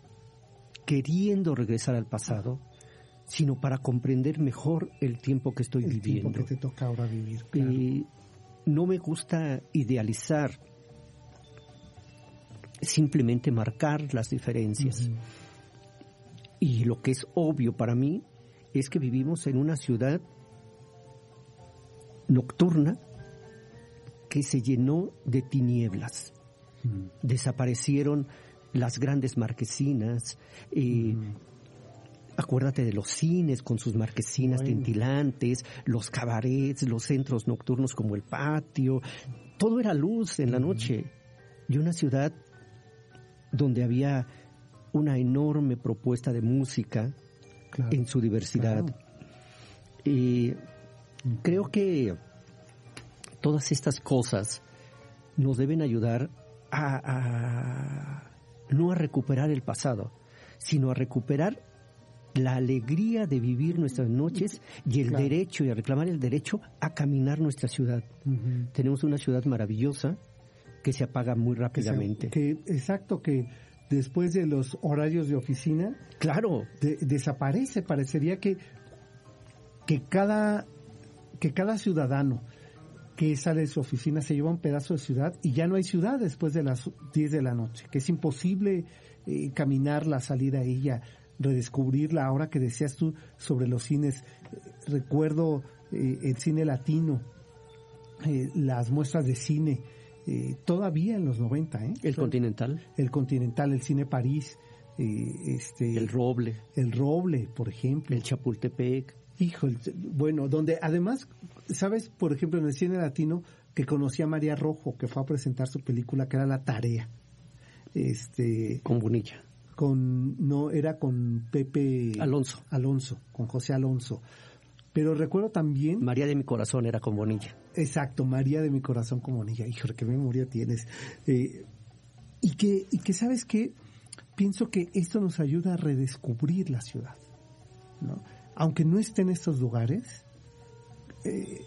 [0.85, 2.59] queriendo regresar al pasado,
[3.25, 6.39] sino para comprender mejor el tiempo que estoy El tiempo viviendo.
[6.39, 7.43] que te toca ahora vivir.
[7.49, 7.71] claro.
[7.71, 8.03] Eh,
[8.65, 10.51] no me gusta idealizar,
[12.81, 15.09] simplemente marcar las diferencias.
[16.63, 18.23] Y lo que es obvio para mí
[18.73, 20.21] es que vivimos en una ciudad
[22.27, 22.97] nocturna
[24.29, 26.33] que se llenó de tinieblas.
[26.85, 27.09] Ujú.
[27.21, 28.27] Desaparecieron
[28.71, 30.37] las grandes marquesinas.
[30.71, 31.15] eh,
[32.37, 34.77] Acuérdate de los cines con sus marquesinas Bueno.
[34.77, 39.01] tintilantes, los cabarets, los centros nocturnos como el patio.
[39.59, 41.11] Todo era luz en la noche.
[41.69, 42.33] Y una ciudad
[43.51, 44.25] donde había
[44.93, 47.11] una enorme propuesta de música
[47.71, 47.91] Claro.
[47.91, 48.85] en su diversidad.
[48.85, 48.97] Claro.
[50.05, 50.53] Y
[51.41, 52.15] creo que
[53.41, 54.61] todas estas cosas
[55.37, 56.29] nos deben ayudar
[56.71, 58.31] a, a-
[58.69, 60.11] no a recuperar el pasado,
[60.57, 61.61] sino a recuperar
[62.35, 65.23] la alegría de vivir nuestras noches y el Claro.
[65.23, 68.03] derecho y a reclamar el derecho a caminar nuestra ciudad.
[68.71, 70.17] Tenemos una ciudad maravillosa
[70.83, 72.29] que se apaga muy Que rápidamente.
[72.29, 73.47] que, exacto, que
[73.93, 77.81] después de los horarios de oficina Claro, de- desaparece.
[77.81, 78.57] Parecería que,
[79.85, 80.65] que, cada,
[81.39, 82.41] que cada ciudadano
[83.15, 85.83] que sale de su oficina, se lleva un pedazo de ciudad y ya no hay
[85.83, 88.85] ciudad después de las 10 de la noche, que es imposible
[89.27, 91.01] eh, caminar la salida a ella,
[91.37, 92.25] redescubrirla.
[92.25, 97.21] Ahora que decías tú sobre los cines, eh, recuerdo eh, el cine latino,
[98.55, 99.81] las muestras de cine,
[100.65, 101.85] todavía en los 90.
[101.85, 101.93] ¿eh?
[102.03, 102.85] El Continental.
[102.97, 104.57] El Continental, el Cine París.
[104.97, 106.61] este, el Roble.
[106.75, 108.15] El Roble, por ejemplo.
[108.15, 109.15] El Chapultepec.
[109.39, 111.27] Hijo, bueno, donde además,
[111.67, 112.09] ¿sabes?
[112.09, 115.67] Por ejemplo, en el cine latino, que conocí a María Rojo, que fue a presentar
[115.67, 117.09] su película, que era La Tarea.
[117.93, 119.43] Este, con Bonilla.
[119.75, 122.63] Con, no, era con Pepe Alonso.
[122.69, 124.21] Alonso, con José Alonso.
[124.93, 126.03] Pero recuerdo también...
[126.03, 127.55] María de mi corazón era con Bonilla.
[127.75, 129.65] Exacto, María de mi corazón con Bonilla.
[129.67, 130.87] Hijo, qué memoria tienes.
[131.25, 131.65] Eh,
[132.41, 133.45] y, que, y que, ¿sabes?
[134.35, 137.15] Pienso que esto nos ayuda a redescubrir la ciudad.
[138.01, 138.21] ¿no?
[138.55, 140.25] aunque no esté en estos lugares,
[141.23, 141.61] eh,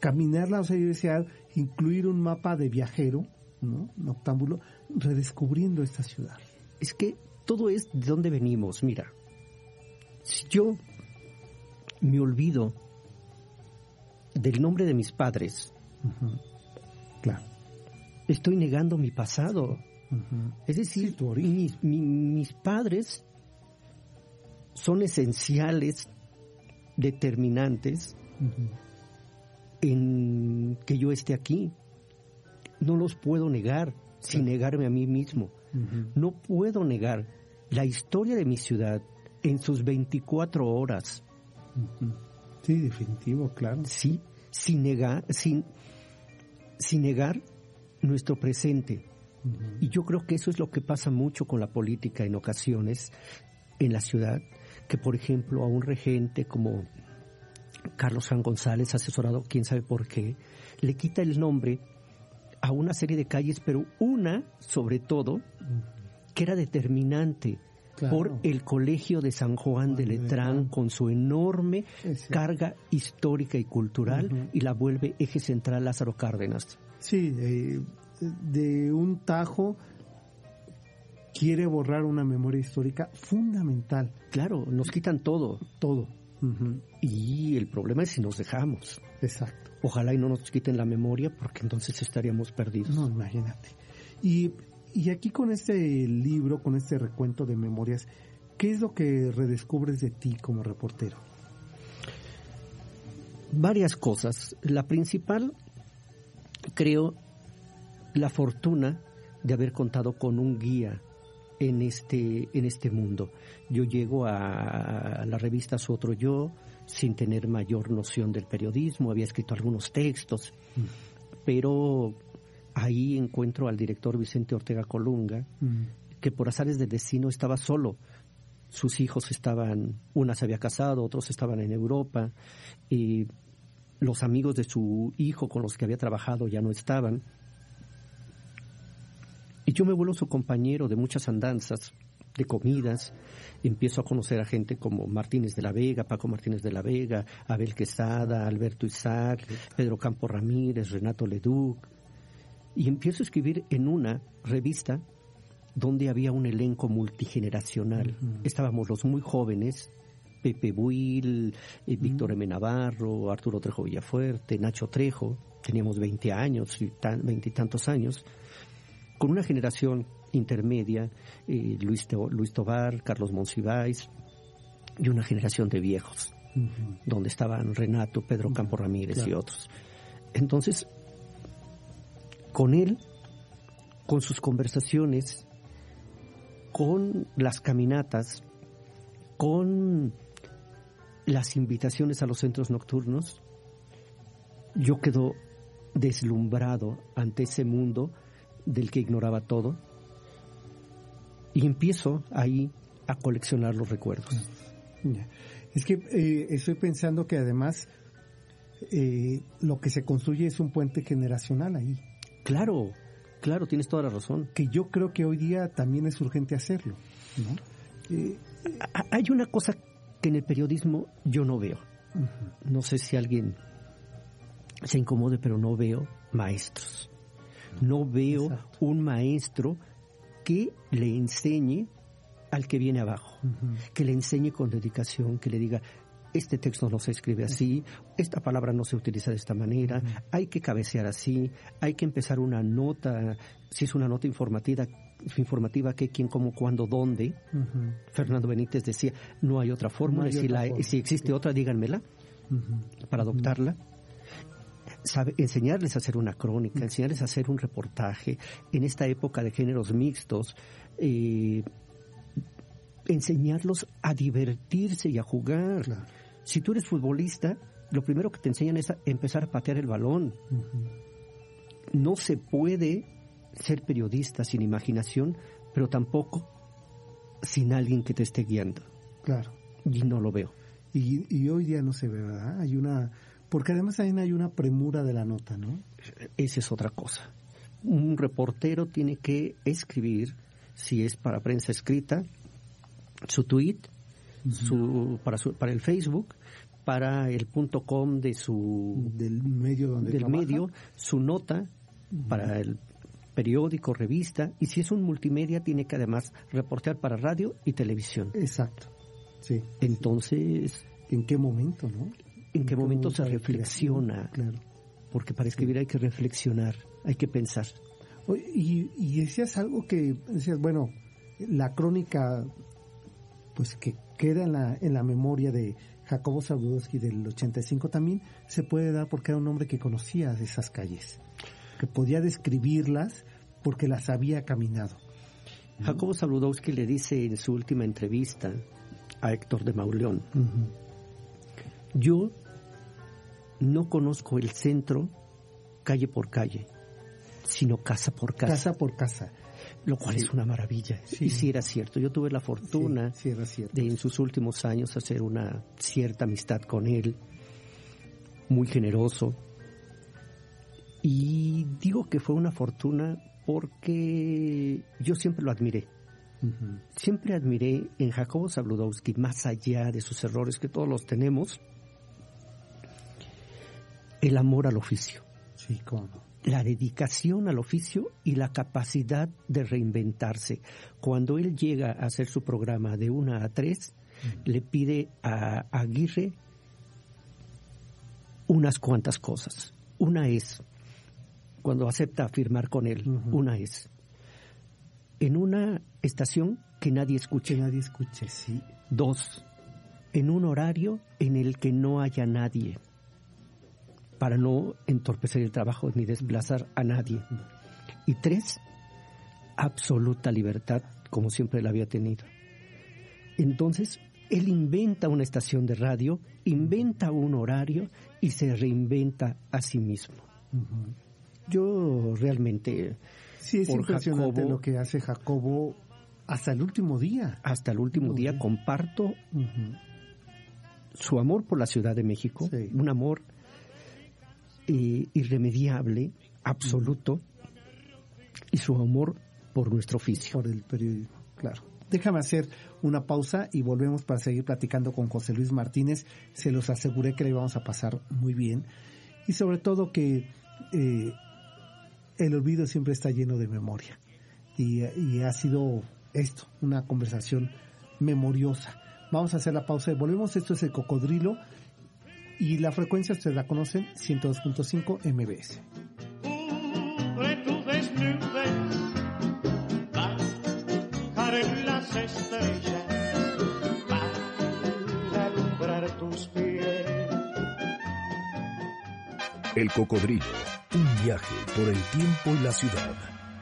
[0.00, 3.26] caminarla, o sea, yo decía, incluir un mapa de viajero,
[3.60, 3.90] ¿no?
[3.96, 6.38] Noctámbulo, redescubriendo esta ciudad.
[6.80, 9.12] Es que todo es de dónde venimos, mira.
[10.22, 10.76] Si yo
[12.00, 12.74] me olvido
[14.40, 15.72] del nombre de mis padres,
[17.22, 17.44] claro.
[18.28, 19.78] estoy negando mi pasado.
[20.66, 23.24] Es decir, mis, mis padres
[24.72, 26.08] son esenciales,
[26.96, 28.16] determinantes
[29.80, 31.72] en que yo esté aquí.
[32.80, 35.50] No los puedo negar sin negarme a mí mismo.
[36.14, 37.26] No puedo negar
[37.70, 39.02] la historia de mi ciudad
[39.42, 41.22] en sus 24 horas.
[42.68, 43.80] Sí, definitivo, claro.
[43.86, 45.64] Sí, sin negar, sin,
[46.78, 47.40] sin negar
[48.02, 49.06] nuestro presente.
[49.80, 53.10] Y yo creo que eso es lo que pasa mucho con la política en ocasiones
[53.78, 54.42] en la ciudad,
[54.86, 56.86] que, por ejemplo, a un regente como
[57.96, 60.36] Carlos Juan González, asesorado quién sabe por qué,
[60.82, 61.80] le quita el nombre
[62.60, 65.40] a una serie de calles, pero una, sobre todo,
[66.34, 67.60] que era determinante
[68.00, 71.84] por el Colegio de San Juan de Letrán, con su enorme
[72.30, 76.78] carga histórica y cultural, y la vuelve eje central Lázaro Cárdenas.
[76.98, 79.76] Sí, de un tajo
[81.38, 84.12] quiere borrar una memoria histórica fundamental.
[84.30, 85.60] Claro, nos quitan todo.
[85.78, 86.08] Todo.
[87.00, 89.00] Y el problema es si nos dejamos.
[89.20, 89.72] Exacto.
[89.82, 92.94] Ojalá y no nos quiten la memoria porque entonces estaríamos perdidos.
[92.94, 93.70] No, imagínate.
[94.22, 94.52] Y,
[94.98, 95.76] y aquí con este
[96.08, 98.08] libro, con este recuento de memorias,
[98.56, 101.16] ¿qué es lo que redescubres de ti como reportero?
[103.52, 104.56] Varias cosas.
[104.60, 105.52] La principal,
[106.74, 107.14] creo,
[108.14, 109.00] la fortuna
[109.44, 111.00] de haber contado con un guía
[111.60, 113.30] en este, en este mundo.
[113.70, 116.50] Yo llego a, la revista Su Otro Yo
[116.86, 120.82] sin tener mayor noción del periodismo, había escrito algunos textos, mm.
[121.44, 122.16] pero
[122.84, 126.20] ahí encuentro al director Vicente Ortega Colunga, mm.
[126.20, 127.96] que por azares de destino estaba solo.
[128.68, 132.32] Sus hijos estaban, una se había casado, otros estaban en Europa,
[132.90, 133.26] y
[134.00, 137.22] los amigos de su hijo con los que había trabajado ya no estaban
[139.68, 141.92] y yo me vuelvo su compañero de muchas andanzas,
[142.38, 143.12] de comidas,
[143.62, 147.26] empiezo a conocer a gente como Martínez de la Vega, Paco Martínez de la Vega,
[147.46, 151.86] Abel Quesada, Alberto Isaac, Pedro Campo Ramírez, Renato Leduc,
[152.74, 155.00] y empiezo a escribir en una revista
[155.74, 158.16] donde había un elenco multigeneracional.
[158.42, 159.90] Estábamos los muy jóvenes,
[160.42, 161.54] Pepe Buil,
[161.86, 162.46] eh, Víctor M.
[162.46, 166.78] Navarro, Arturo Trejo Villafuerte, Nacho Trejo, teníamos 20 años,
[167.22, 168.24] veintitantos años,
[169.18, 171.10] con una generación intermedia,
[171.46, 174.08] eh, Luis, Luis Tobar, Carlos Monsiváis,
[174.98, 176.34] y una generación de viejos,
[177.06, 179.70] donde estaban Renato, Pedro Campo Ramírez y otros.
[180.34, 180.88] Entonces,
[182.58, 182.98] con él,
[184.08, 185.46] con sus conversaciones,
[186.72, 188.42] con las caminatas,
[189.36, 190.12] con
[191.24, 193.40] las invitaciones a los centros nocturnos,
[194.74, 195.34] yo quedo
[195.94, 198.10] deslumbrado ante ese mundo
[198.66, 199.78] del que ignoraba todo.
[201.54, 202.72] Y empiezo ahí
[203.06, 204.34] a coleccionar los recuerdos.
[205.74, 207.86] Es que eh, estoy pensando que además
[208.90, 212.07] eh, lo que se construye es un puente generacional ahí.
[212.48, 212.92] Claro,
[213.42, 214.48] claro, tienes toda la razón.
[214.54, 216.96] Que yo creo que hoy día también es urgente hacerlo.
[218.08, 218.38] Eh,
[219.10, 219.74] hay una cosa
[220.22, 221.76] que en el periodismo yo no veo.
[222.64, 223.54] No sé si alguien
[224.82, 227.10] se incomode, pero no veo maestros.
[227.82, 228.48] No veo
[228.80, 229.76] un maestro
[230.42, 231.86] que le enseñe
[232.50, 233.36] al que viene abajo,
[233.92, 235.82] que le enseñe con dedicación, que le diga,
[236.32, 237.82] este texto no se escribe así,
[238.16, 241.50] esta palabra no se utiliza de esta manera, hay que cabecear así,
[241.80, 243.36] hay que empezar una nota,
[243.70, 244.86] si es una nota informativa,
[245.36, 247.34] informativa qué, quién, cómo, cuándo, dónde.
[248.12, 249.12] Fernando Benítez decía,
[249.42, 252.02] no hay otra fórmula, si, la, si existe otra, díganmela
[253.08, 253.76] para adoptarla.
[255.04, 258.38] Sabe, enseñarles a hacer una crónica, enseñarles a hacer un reportaje
[258.72, 260.56] en esta época de géneros mixtos,
[260.96, 261.62] eh,
[263.06, 266.06] enseñarlos a divertirse y a jugar.
[266.48, 267.58] Si tú eres futbolista,
[267.90, 270.34] lo primero que te enseñan es a empezar a patear el balón.
[271.92, 273.04] No se puede
[273.52, 275.36] ser periodista sin imaginación,
[275.74, 276.48] pero tampoco
[277.42, 278.80] sin alguien que te esté guiando.
[279.24, 279.52] Claro.
[279.84, 280.54] Y no lo veo.
[280.94, 282.58] Y, hoy día no se ve, ¿verdad?
[282.60, 283.12] Hay una...
[283.50, 285.82] Porque además también hay una premura de la nota, ¿no?
[286.38, 287.30] Esa es otra cosa.
[287.82, 290.34] Un reportero tiene que escribir,
[290.72, 292.22] si es para prensa escrita,
[293.28, 293.80] su tweet,
[294.50, 296.34] su, para, su, para el Facebook,
[296.84, 301.64] para el punto com de su del medio donde del medio, su nota
[302.28, 302.78] para el
[303.34, 308.30] periódico, revista, y si es un multimedia tiene que además reportear para radio y televisión.
[308.34, 308.88] Exacto.
[309.40, 309.62] Sí.
[309.80, 312.10] Entonces, ¿en qué momento, no?
[312.52, 314.30] ¿En, qué, momento se reflexiona?
[314.32, 314.58] Claro.
[315.12, 316.74] Porque para escribir hay que reflexionar,
[317.04, 317.66] hay que pensar.
[318.54, 320.88] Y, y decías algo que decías, bueno,
[321.38, 322.44] la crónica
[323.54, 328.62] pues que queda en la, en la memoria de Jacobo Zabludowski del 85 también se
[328.62, 331.20] puede dar porque era un hombre que conocía esas calles,
[331.78, 333.24] que podía describirlas
[333.62, 334.96] porque las había caminado.
[335.82, 338.52] Jacobo Zabludowski le dice en su última entrevista
[339.20, 340.22] a Héctor de Mauleón,
[341.94, 342.30] yo
[343.60, 345.08] no conozco el centro
[345.84, 346.66] calle por calle,
[347.44, 348.52] sino casa por casa.
[348.52, 349.32] Casa por casa
[349.88, 351.00] lo cual es una maravilla.
[351.18, 351.98] Y sí era cierto.
[351.98, 357.16] Yo tuve la fortuna de en sus últimos años hacer una cierta amistad con él,
[358.50, 359.34] muy generoso.
[361.02, 363.16] Y digo que fue una fortuna
[363.46, 365.88] porque yo siempre lo admiré.
[366.94, 371.58] Siempre admiré en Jacobo Zabludowski, más allá de sus errores que todos los tenemos,
[374.20, 375.22] el amor al oficio.
[375.54, 380.62] Sí, cómo la dedicación al oficio y la capacidad de reinventarse.
[381.00, 383.94] Cuando él llega a hacer su programa de una a tres,
[384.44, 386.32] le pide a, Aguirre
[388.46, 389.74] unas cuantas cosas.
[389.98, 390.62] Una es,
[391.60, 393.90] cuando acepta firmar con él, una es,
[395.20, 397.56] en una estación que nadie escuche.
[397.56, 398.62] Que nadie escuche, sí.
[398.88, 399.44] Dos,
[400.14, 402.78] en un horario en el que no haya nadie
[404.18, 407.22] para no entorpecer el trabajo ni desplazar a nadie.
[408.06, 408.60] Y tres,
[409.56, 412.24] absoluta libertad, como siempre la había tenido.
[413.36, 414.00] Entonces,
[414.30, 417.88] él inventa una estación de radio, inventa un horario
[418.20, 420.16] y se reinventa a sí mismo.
[421.48, 422.96] Yo realmente...
[423.38, 425.76] Sí, es impresionante lo que hace Jacobo
[426.26, 427.38] hasta el último día.
[427.42, 429.14] Hasta el último día comparto
[430.92, 433.22] su amor por la Ciudad de México, un amor
[434.68, 436.12] eh, irremediable,
[436.44, 437.20] absoluto,
[438.50, 439.16] y su amor
[439.54, 440.34] por nuestro oficio.
[440.34, 441.62] Por el periodismo, claro.
[441.90, 442.48] Déjame hacer
[442.82, 446.04] una pausa y volvemos para seguir platicando con José Luis Martínez.
[446.34, 448.66] Se los aseguré que le íbamos a pasar muy bien.
[449.26, 450.28] Y sobre todo que
[450.72, 451.12] eh,
[452.18, 453.98] el olvido siempre está lleno de memoria.
[454.58, 457.50] Y, y, ha sido esto, una conversación
[458.00, 458.82] memoriosa.
[459.10, 460.36] Vamos a hacer la pausa y volvemos.
[460.36, 461.38] Esto es el cocodrilo
[462.38, 465.60] y la frecuencia ustedes la conocen, 102.5 MBS.
[479.56, 480.24] El cocodrilo,
[480.72, 482.94] un viaje por el tiempo y la ciudad.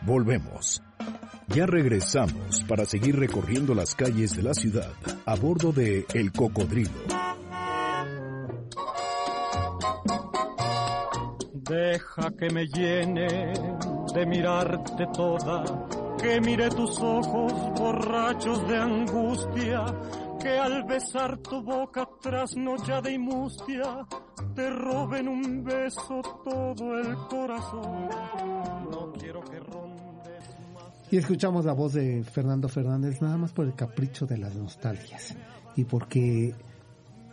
[0.07, 0.83] Volvemos.
[1.49, 4.93] Ya regresamos para seguir recorriendo las calles de la ciudad
[5.27, 7.16] a bordo de El Cocodrilo.
[11.97, 13.55] Deja que me llene
[14.13, 15.65] de mirarte toda,
[16.19, 19.83] que mire tus ojos borrachos de angustia,
[20.39, 24.07] que al besar tu boca trasnochada y mustia,
[24.55, 28.11] te roben un beso todo el corazón.
[28.91, 31.11] No quiero que rondes más.
[31.11, 35.35] Y escuchamos la voz de Fernando Fernández nada más por el capricho de las nostalgias
[35.77, 36.55] y porque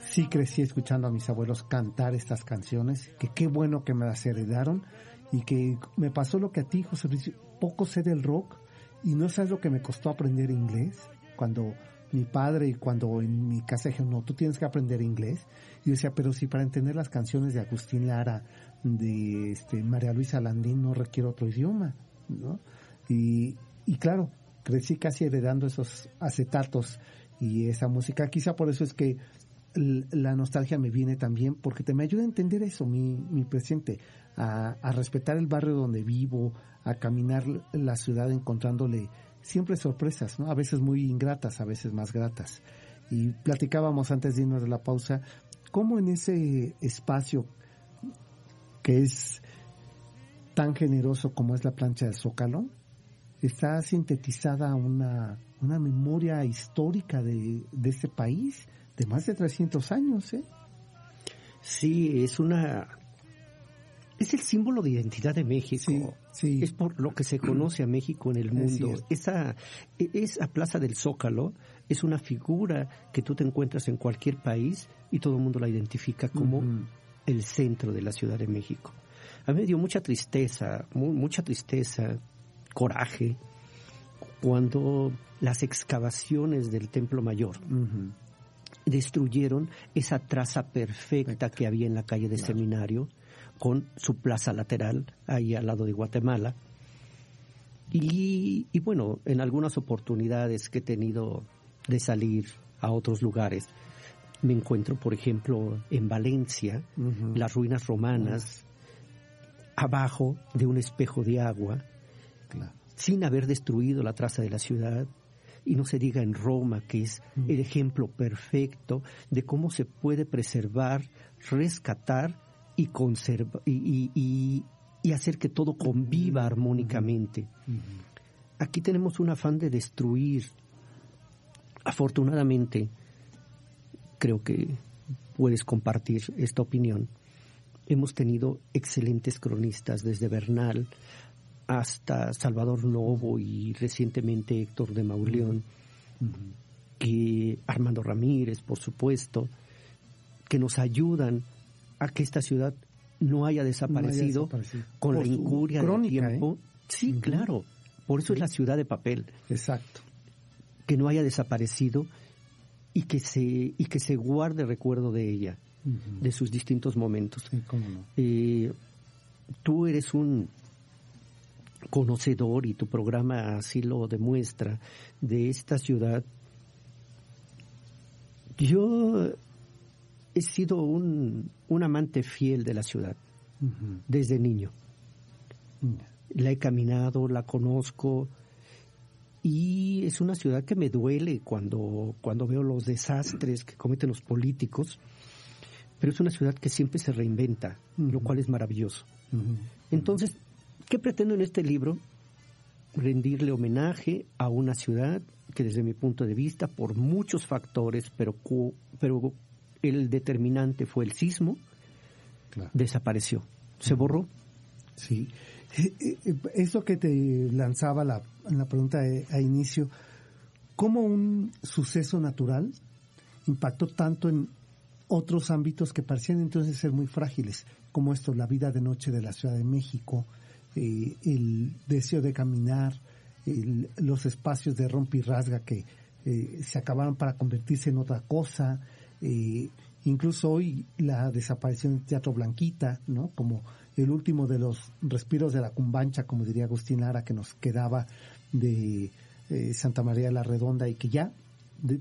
[0.09, 4.25] sí crecí escuchando a mis abuelos cantar estas canciones, que qué bueno que me las
[4.25, 4.83] heredaron
[5.31, 8.55] y que me pasó lo que a ti, José Luis, poco sé del rock
[9.03, 10.97] y no sabes lo que me costó aprender inglés
[11.35, 11.73] cuando
[12.11, 15.47] mi padre y cuando en mi casa dijeron, no, tú tienes que aprender inglés.
[15.83, 18.43] Y yo decía, pero si para entender las canciones de Agustín Lara,
[18.83, 21.95] de este, María Luisa Landín, no requiero otro idioma,
[22.29, 22.59] ¿no?
[23.09, 24.29] Y, y claro,
[24.63, 26.99] crecí casi heredando esos acetatos
[27.39, 28.27] y esa música.
[28.27, 29.17] Quizá por eso es que
[29.75, 33.99] la nostalgia me viene también, porque te me ayuda a entender eso, mi, mi presente,
[34.37, 36.53] a, a respetar el barrio donde vivo,
[36.83, 39.09] a caminar la ciudad encontrándole
[39.41, 40.49] siempre sorpresas, ¿no?
[40.49, 42.61] A veces muy ingratas, a veces más gratas.
[43.09, 45.21] Y platicábamos antes de irnos de la pausa,
[45.71, 47.45] cómo en ese espacio
[48.81, 49.41] que es
[50.53, 52.65] tan generoso como es la plancha del Zócalo,
[53.41, 58.67] está sintetizada una, una memoria histórica de, de este país
[58.97, 60.43] de más de 300 años, ¿eh?
[61.61, 62.87] Sí, es una
[64.23, 66.15] es el símbolo de identidad de México.
[66.31, 68.93] Sí, Es por lo que se conoce a México en el mundo.
[69.09, 69.55] Esa,
[69.97, 71.53] esa plaza del Zócalo
[71.89, 75.67] es una figura que tú te encuentras en cualquier país y todo el mundo la
[75.67, 76.63] identifica como
[77.25, 78.93] el centro de la Ciudad de México.
[79.45, 82.17] A mí me dio mucha tristeza, mucha tristeza,
[82.73, 83.35] coraje,
[84.41, 87.57] cuando las excavaciones del Templo Mayor
[88.85, 93.07] destruyeron esa traza perfecta que había en la calle de Seminario
[93.59, 96.55] con su plaza lateral ahí al lado de Guatemala.
[97.91, 101.43] Y, bueno, en algunas oportunidades que he tenido
[101.87, 102.47] de salir
[102.81, 103.67] a otros lugares,
[104.41, 106.81] me encuentro, por ejemplo, en Valencia,
[107.35, 108.65] las ruinas romanas,
[109.75, 111.85] abajo de un espejo de agua,
[112.95, 115.05] sin haber destruido la traza de la ciudad.
[115.65, 120.25] Y no se diga en Roma, que es el ejemplo perfecto de cómo se puede
[120.25, 121.09] preservar,
[121.49, 122.39] rescatar
[122.75, 127.47] y, conserva, y, y, hacer que todo conviva armónicamente.
[128.59, 130.45] Aquí tenemos un afán de destruir.
[131.85, 132.89] Afortunadamente,
[134.17, 134.75] creo que
[135.35, 137.09] puedes compartir esta opinión.
[137.87, 140.87] Hemos tenido excelentes cronistas, desde Bernal
[141.67, 145.63] hasta Salvador Novo y recientemente Héctor de Mauleón,
[146.99, 149.47] que Armando Ramírez, por supuesto,
[150.47, 151.43] que nos ayudan
[151.99, 152.73] a que esta ciudad
[153.19, 154.49] no haya desaparecido,
[154.99, 156.57] con la incuria del tiempo.
[156.59, 156.83] ¿eh?
[156.87, 157.63] Sí, claro.
[158.05, 159.25] Por eso es la ciudad de papel.
[159.49, 160.01] Exacto.
[160.85, 162.05] Que no haya desaparecido
[162.93, 167.49] y que se y que se guarde recuerdo de ella, de sus distintos momentos.
[168.17, 168.71] Eh,
[169.63, 170.49] tú eres un
[171.89, 174.79] conocedor y tu programa así lo demuestra
[175.21, 176.23] de esta ciudad.
[178.57, 179.31] Yo
[180.35, 183.15] he sido un, amante fiel de la ciudad
[184.07, 184.71] desde niño.
[186.29, 188.27] La he caminado, la conozco
[189.41, 194.21] y es una ciudad que me duele cuando, cuando veo los desastres que cometen los
[194.21, 194.99] políticos,
[195.99, 199.05] pero es una ciudad que siempre se reinventa, lo cual es maravilloso.
[199.91, 200.37] Entonces,
[200.87, 201.97] ¿qué pretendo en este libro?
[202.95, 205.21] Rendirle homenaje a una ciudad
[205.53, 208.35] que desde mi punto de vista, por muchos factores, pero,
[208.99, 209.33] pero
[209.81, 211.57] el determinante fue el sismo,
[212.73, 213.43] desapareció,
[213.79, 214.27] se borró.
[214.95, 215.27] Sí,
[215.77, 219.89] eh, eh, eso que te lanzaba la, la pregunta a inicio,
[220.75, 222.71] ¿cómo un suceso natural
[223.47, 224.47] impactó tanto en
[225.07, 229.21] otros ámbitos que parecían entonces ser muy frágiles, como esto, la vida de noche de
[229.21, 230.25] la Ciudad de México,
[230.75, 232.93] eh, el deseo de caminar,
[233.97, 235.85] los espacios de rompe rasga que
[236.63, 238.79] se acabaron para convertirse en otra cosa,
[239.25, 239.69] eh,
[240.03, 243.31] incluso hoy la desaparición del Teatro Blanquita, ¿no?
[243.33, 243.63] Como
[243.95, 248.05] el último de los respiros de la cumbancha, como diría Agustín Lara, que nos quedaba
[248.51, 249.11] de
[249.49, 251.31] eh, Santa María la Redonda y que ya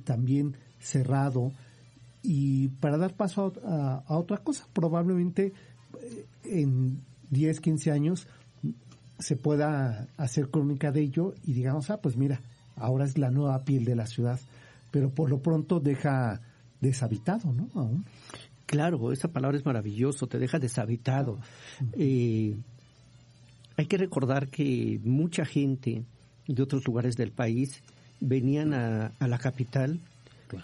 [0.02, 1.52] también cerrado.
[2.24, 5.52] Y para dar paso a, otra cosa, probablemente
[6.00, 8.26] eh, en 10, 15 años
[9.22, 12.40] se pueda hacer crónica de ello y digamos, ah, pues mira,
[12.76, 14.38] ahora es la nueva piel de la ciudad,
[14.90, 16.40] pero por lo pronto deja
[16.80, 17.68] deshabitado, ¿no?
[17.74, 18.04] Aún.
[18.66, 21.38] Claro, esa palabra es maravilloso, te deja deshabitado.
[21.92, 22.56] Eh,
[23.76, 26.04] hay que recordar que mucha gente
[26.46, 27.82] de otros lugares del país
[28.20, 30.00] venían a, la capital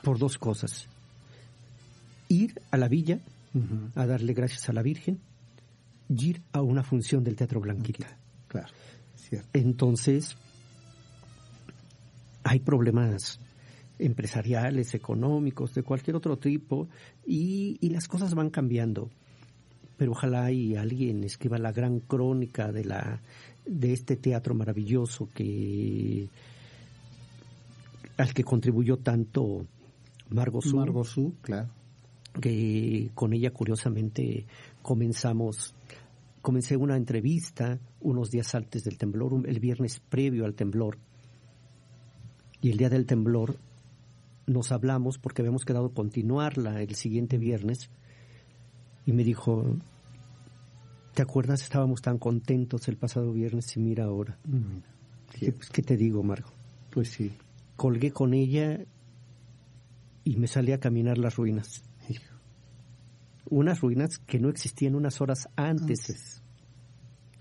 [0.02, 0.88] por dos cosas.
[2.28, 3.20] Ir a la villa
[3.94, 5.18] a darle gracias a la Virgen
[6.08, 8.16] y ir a una función del Teatro Blanquita.
[8.48, 8.68] Claro,
[9.16, 9.48] cierto.
[9.52, 10.36] Entonces,
[12.44, 13.38] hay problemas
[13.98, 16.88] empresariales, económicos, de cualquier otro tipo,
[17.26, 19.10] y, las cosas van cambiando.
[19.96, 23.20] Pero ojalá y alguien escriba la gran crónica de la
[23.66, 26.28] de este teatro maravilloso que
[28.16, 29.66] al que contribuyó tanto
[30.30, 31.68] Margot Su, Margot Su, claro.
[32.40, 34.46] que con ella curiosamente
[34.80, 35.74] comenzamos,
[36.48, 40.96] comencé una entrevista unos días antes del temblor, el viernes previo al temblor,
[42.62, 43.56] y el día del temblor
[44.46, 47.90] nos hablamos porque habíamos quedado continuarla el siguiente viernes,
[49.04, 49.62] y me dijo,
[51.12, 51.60] ¿te acuerdas?
[51.60, 54.38] Estábamos tan contentos el pasado viernes y mira ahora.
[54.46, 56.48] Mm, Dije, pues, ¿qué te digo, Margo?
[56.88, 57.30] Pues sí.
[57.76, 58.86] Colgué con ella
[60.24, 61.82] y me salí a caminar las ruinas.
[63.50, 66.42] Unas ruinas que no existían unas horas antes, Antes,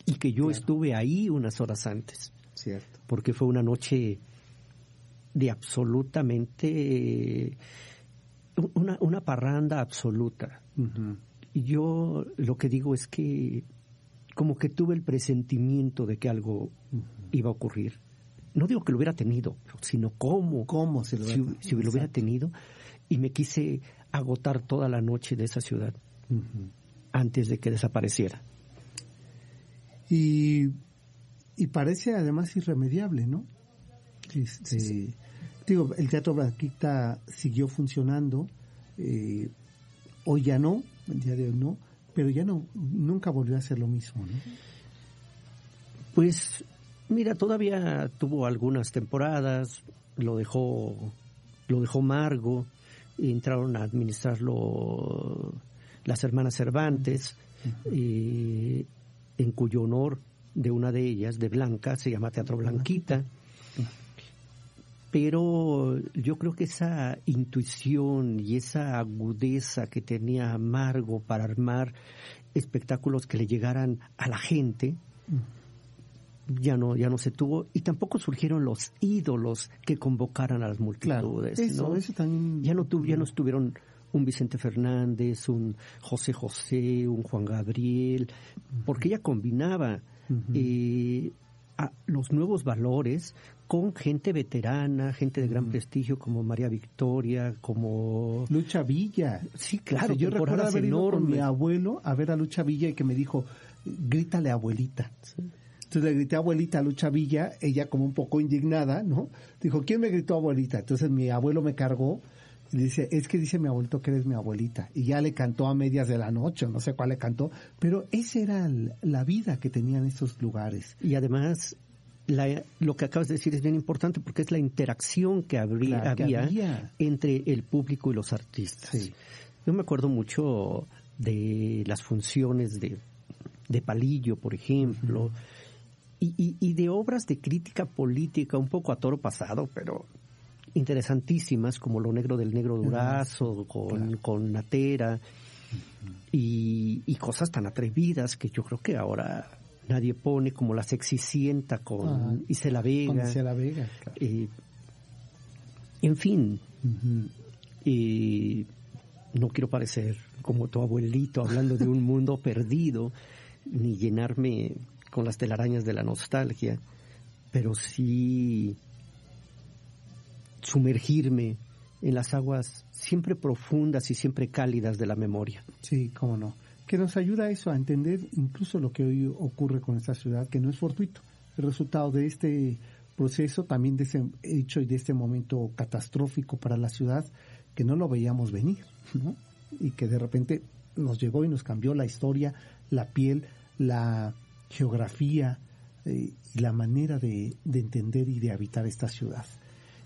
[0.05, 0.51] y que yo Claro.
[0.59, 2.99] estuve ahí unas horas antes, cierto.
[3.07, 4.19] porque fue una noche
[5.33, 7.57] de absolutamente
[8.73, 10.61] una, una parranda absoluta.
[11.53, 13.63] Y yo lo que digo es que
[14.35, 16.69] como que tuve el presentimiento de que algo
[17.31, 17.99] iba a ocurrir.
[18.53, 21.89] No digo que lo hubiera tenido, sino cómo, ¿Cómo se lo si, hubiera- si lo
[21.91, 22.51] hubiera tenido.
[23.09, 23.81] Y me quise
[24.17, 25.93] agotar toda la noche de esa ciudad
[27.11, 28.41] antes de que desapareciera.
[30.09, 30.69] Y,
[31.55, 33.45] y parece además irremediable, ¿no?
[34.33, 35.13] Este,
[35.67, 38.47] Digo, el Teatro Blanquita siguió funcionando,
[38.97, 39.49] eh,
[40.23, 41.77] hoy ya no, el día de hoy no,
[42.13, 44.33] pero ya no, nunca volvió a ser lo mismo, ¿no?
[46.15, 46.63] Pues
[47.09, 49.83] mira, todavía tuvo algunas temporadas,
[50.15, 51.11] lo dejó,
[51.67, 52.65] lo dejó Margo,
[53.17, 55.53] entraron a administrarlo
[56.05, 57.35] las hermanas Cervantes,
[57.85, 60.19] en cuyo honor
[60.55, 63.23] de una de ellas, de Blanca, se llama Teatro Blanquita.
[65.11, 71.93] Pero yo creo que esa intuición y esa agudeza que tenía Margo para armar
[72.53, 74.95] espectáculos que le llegaran a la gente,
[76.61, 80.77] ya no, ya no se tuvo, y tampoco surgieron los ídolos que convocaran a las
[80.99, 81.59] Claro, multitudes.
[81.59, 81.95] eso, ¿no?
[81.95, 82.63] eso también...
[82.63, 83.73] Ya no, tu- ya no estuvieron
[84.13, 88.27] un Vicente Fernández, un José José, un Juan Gabriel,
[88.85, 89.99] porque ella combinaba
[90.53, 91.31] eh,
[91.77, 93.35] a los nuevos valores
[93.67, 98.45] con gente veterana, gente de gran prestigio como María Victoria, como...
[98.49, 99.41] Lucha Villa.
[99.55, 102.63] Sí, O claro, sea, yo recuerdo haber ido con mi abuelo a ver a Lucha
[102.63, 103.43] Villa y que me dijo,
[103.85, 105.11] grítale abuelita.
[105.87, 109.29] Entonces le grité abuelita a Lucha Villa, ella como un poco indignada, ¿no?
[109.61, 110.79] Dijo, ¿quién me gritó abuelita?
[110.79, 112.21] Entonces mi abuelo me cargó
[112.73, 114.89] y dice, es que dice mi abuelito que eres mi abuelita.
[114.93, 117.49] Y ya le cantó a medias de la noche, o no sé cuál le cantó,
[117.79, 118.69] pero esa era
[119.01, 120.97] la vida que tenían estos lugares.
[121.01, 121.77] Y además,
[122.27, 126.01] la- lo que acabas de decir es bien importante porque es la interacción que, habría,
[126.01, 126.91] Claro, que había, había.
[126.99, 128.89] entre el público y los artistas.
[128.91, 129.13] Sí.
[129.65, 130.85] Yo me acuerdo mucho
[131.17, 132.97] de las funciones de,
[133.69, 135.31] de Palillo, por ejemplo,
[136.19, 140.05] y, y- y de obras de crítica política, un poco a toro pasado, pero
[140.73, 144.17] interesantísimas, como Lo Negro del Negro Durazo, con, claro.
[144.21, 145.19] con Natera,
[146.31, 149.49] y, y cosas tan atrevidas que yo creo que ahora
[149.89, 153.07] nadie pone, como La Sexicienta con Ah, Isela Vega.
[153.13, 154.17] Con Isela Vega, claro.
[154.21, 154.47] eh,
[156.01, 156.59] en fin,
[157.85, 158.65] y
[159.33, 163.11] no quiero parecer como tu abuelito hablando de un mundo perdido,
[163.65, 164.73] ni llenarme
[165.11, 166.79] con las telarañas de la nostalgia,
[167.51, 168.77] pero sí
[170.61, 171.57] sumergirme
[172.01, 175.63] en las aguas siempre profundas y siempre cálidas de la memoria.
[175.81, 176.53] Sí, cómo no.
[176.85, 180.59] Que nos ayuda eso, a entender incluso lo que hoy ocurre con esta ciudad, que
[180.59, 181.21] no es fortuito.
[181.57, 182.77] El resultado de este
[183.15, 187.25] proceso, también de ese hecho y de este momento catastrófico para la ciudad,
[187.73, 189.35] que no lo veíamos venir, ¿no?
[189.79, 190.61] Y que de repente
[190.95, 192.53] nos llegó y nos cambió la historia,
[192.89, 193.45] la piel,
[193.77, 194.33] la
[194.69, 195.59] geografía
[196.05, 199.45] eh, y la manera de, de entender y de habitar esta ciudad.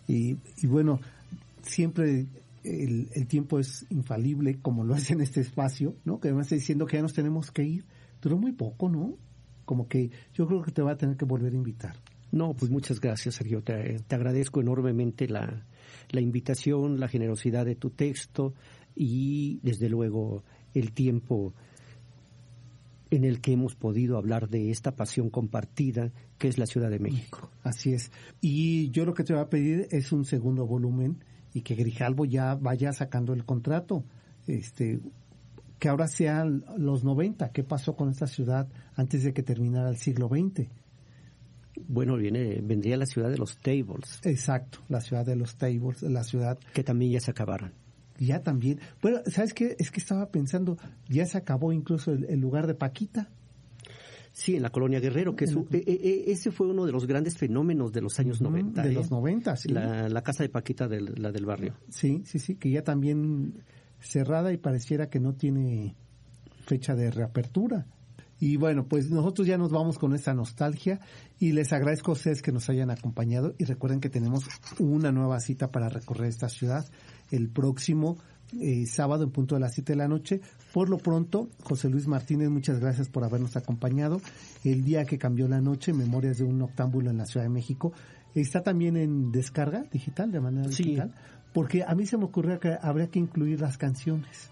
[0.07, 0.99] Y, y bueno,
[1.62, 2.28] siempre
[2.64, 6.20] el, el tiempo es infalible, como lo es en este espacio, ¿no?
[6.20, 7.86] Que además está diciendo que ya nos tenemos que ir.
[8.22, 9.16] Duró muy poco, ¿no?
[9.66, 11.95] Como que yo creo que te va a tener que volver a invitar.
[12.32, 13.62] No, pues muchas gracias, Sergio.
[13.62, 15.66] Te, te agradezco enormemente la,
[16.09, 18.53] la invitación, la generosidad de tu texto
[18.95, 20.43] y, desde luego,
[20.74, 21.53] el tiempo
[23.12, 26.99] en el que hemos podido hablar de esta pasión compartida que es la Ciudad de
[26.99, 27.51] México.
[27.62, 28.12] Así es.
[28.39, 32.26] Y yo lo que te voy a pedir es un segundo volumen y que Grijalvo
[32.26, 34.05] ya vaya sacando el contrato.
[34.47, 35.01] Este,
[35.78, 37.51] que ahora sean los 90.
[37.51, 40.70] ¿Qué pasó con esta ciudad antes de que terminara el siglo XX?
[41.88, 46.24] Bueno, viene, vendría la ciudad de los tables, Exacto, la ciudad de los tables, la
[46.24, 47.74] ciudad que también ya se acabaron.
[48.20, 48.80] Ya también.
[49.01, 49.76] Bueno, ¿sabes qué?
[49.80, 50.78] Es que estaba pensando,
[51.09, 53.30] ya se acabó incluso el, el lugar de Paquita.
[54.34, 57.05] Sí, en la colonia Guerrero, que es un- e- e- ese fue uno de los
[57.05, 58.82] grandes fenómenos de los años Ujú, 90.
[58.84, 58.93] de ¿eh?
[58.93, 59.70] los 90, sí.
[59.70, 61.74] La, la casa de Paquita, del- la del barrio.
[61.89, 63.64] Sí, sí, sí, que ya también
[63.99, 65.95] cerrada y pareciera que no tiene
[66.66, 67.86] fecha de reapertura.
[68.41, 70.99] Y bueno, pues nosotros ya nos vamos con esta nostalgia
[71.39, 74.45] y les agradezco a ustedes que nos hayan acompañado y recuerden que tenemos
[74.79, 76.83] una nueva cita para recorrer esta ciudad
[77.29, 78.17] el próximo
[78.59, 80.41] eh, sábado en punto de las 7 de la noche.
[80.73, 84.19] Por lo pronto, José Luis Martínez, muchas gracias por habernos acompañado.
[84.63, 87.93] El día que cambió la noche, Memorias de un Octámbulo en la Ciudad de México,
[88.33, 90.83] está también en descarga digital, de manera Sí.
[90.83, 91.13] digital,
[91.53, 94.49] porque a mí se me ocurrió que habría que incluir las canciones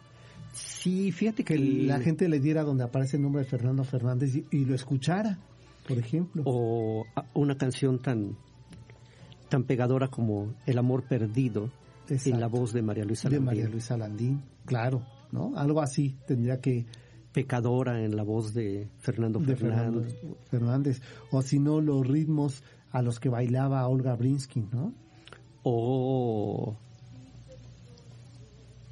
[0.80, 4.45] Sí, fíjate que la gente le diera donde aparece el nombre de Fernando Fernández y,
[4.51, 5.38] y lo escuchara,
[5.86, 6.43] por ejemplo.
[6.45, 8.38] o una canción tan
[9.49, 11.69] tan pegadora como El amor perdido
[12.07, 12.30] Exacto.
[12.30, 13.45] en la voz de María Luisa de Landín.
[13.45, 15.53] María Luisa Landín, claro, ¿no?
[15.57, 16.86] Algo así tendría que
[17.34, 20.47] Pecadora en la voz de Fernando de Fernando Fernández.
[20.49, 21.01] Fernández,
[21.32, 24.93] o si no los ritmos a los que bailaba Olga Brinsky, ¿no?
[25.63, 26.77] O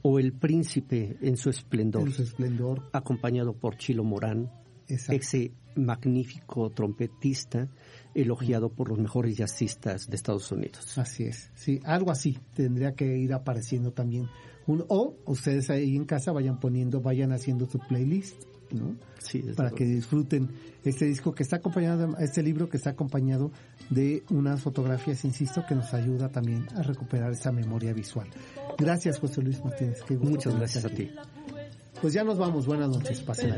[0.01, 4.51] o El príncipe en su esplendor, En su esplendor, acompañado por Chilo Morán,
[4.87, 5.13] exacto.
[5.21, 7.67] ese magnífico trompetista
[8.15, 10.97] elogiado por los mejores jazzistas de Estados Unidos.
[10.97, 14.27] Así es, sí, algo así tendría que ir apareciendo también.
[14.65, 18.95] Un- o ustedes ahí en casa vayan poniendo, vayan haciendo su playlist, ¿no?
[19.19, 20.49] Sí, desde para que disfruten
[20.83, 23.51] este disco que está acompañado, este libro que está acompañado
[23.89, 28.27] de unas fotografías, insisto, que nos ayuda también a recuperar esa memoria visual.
[28.77, 29.99] Gracias, José Luis Martínez.
[30.19, 31.11] Muchas gracias a ti.
[32.01, 32.65] Pues ya nos vamos.
[32.65, 33.21] Buenas noches.
[33.21, 33.57] Pásenla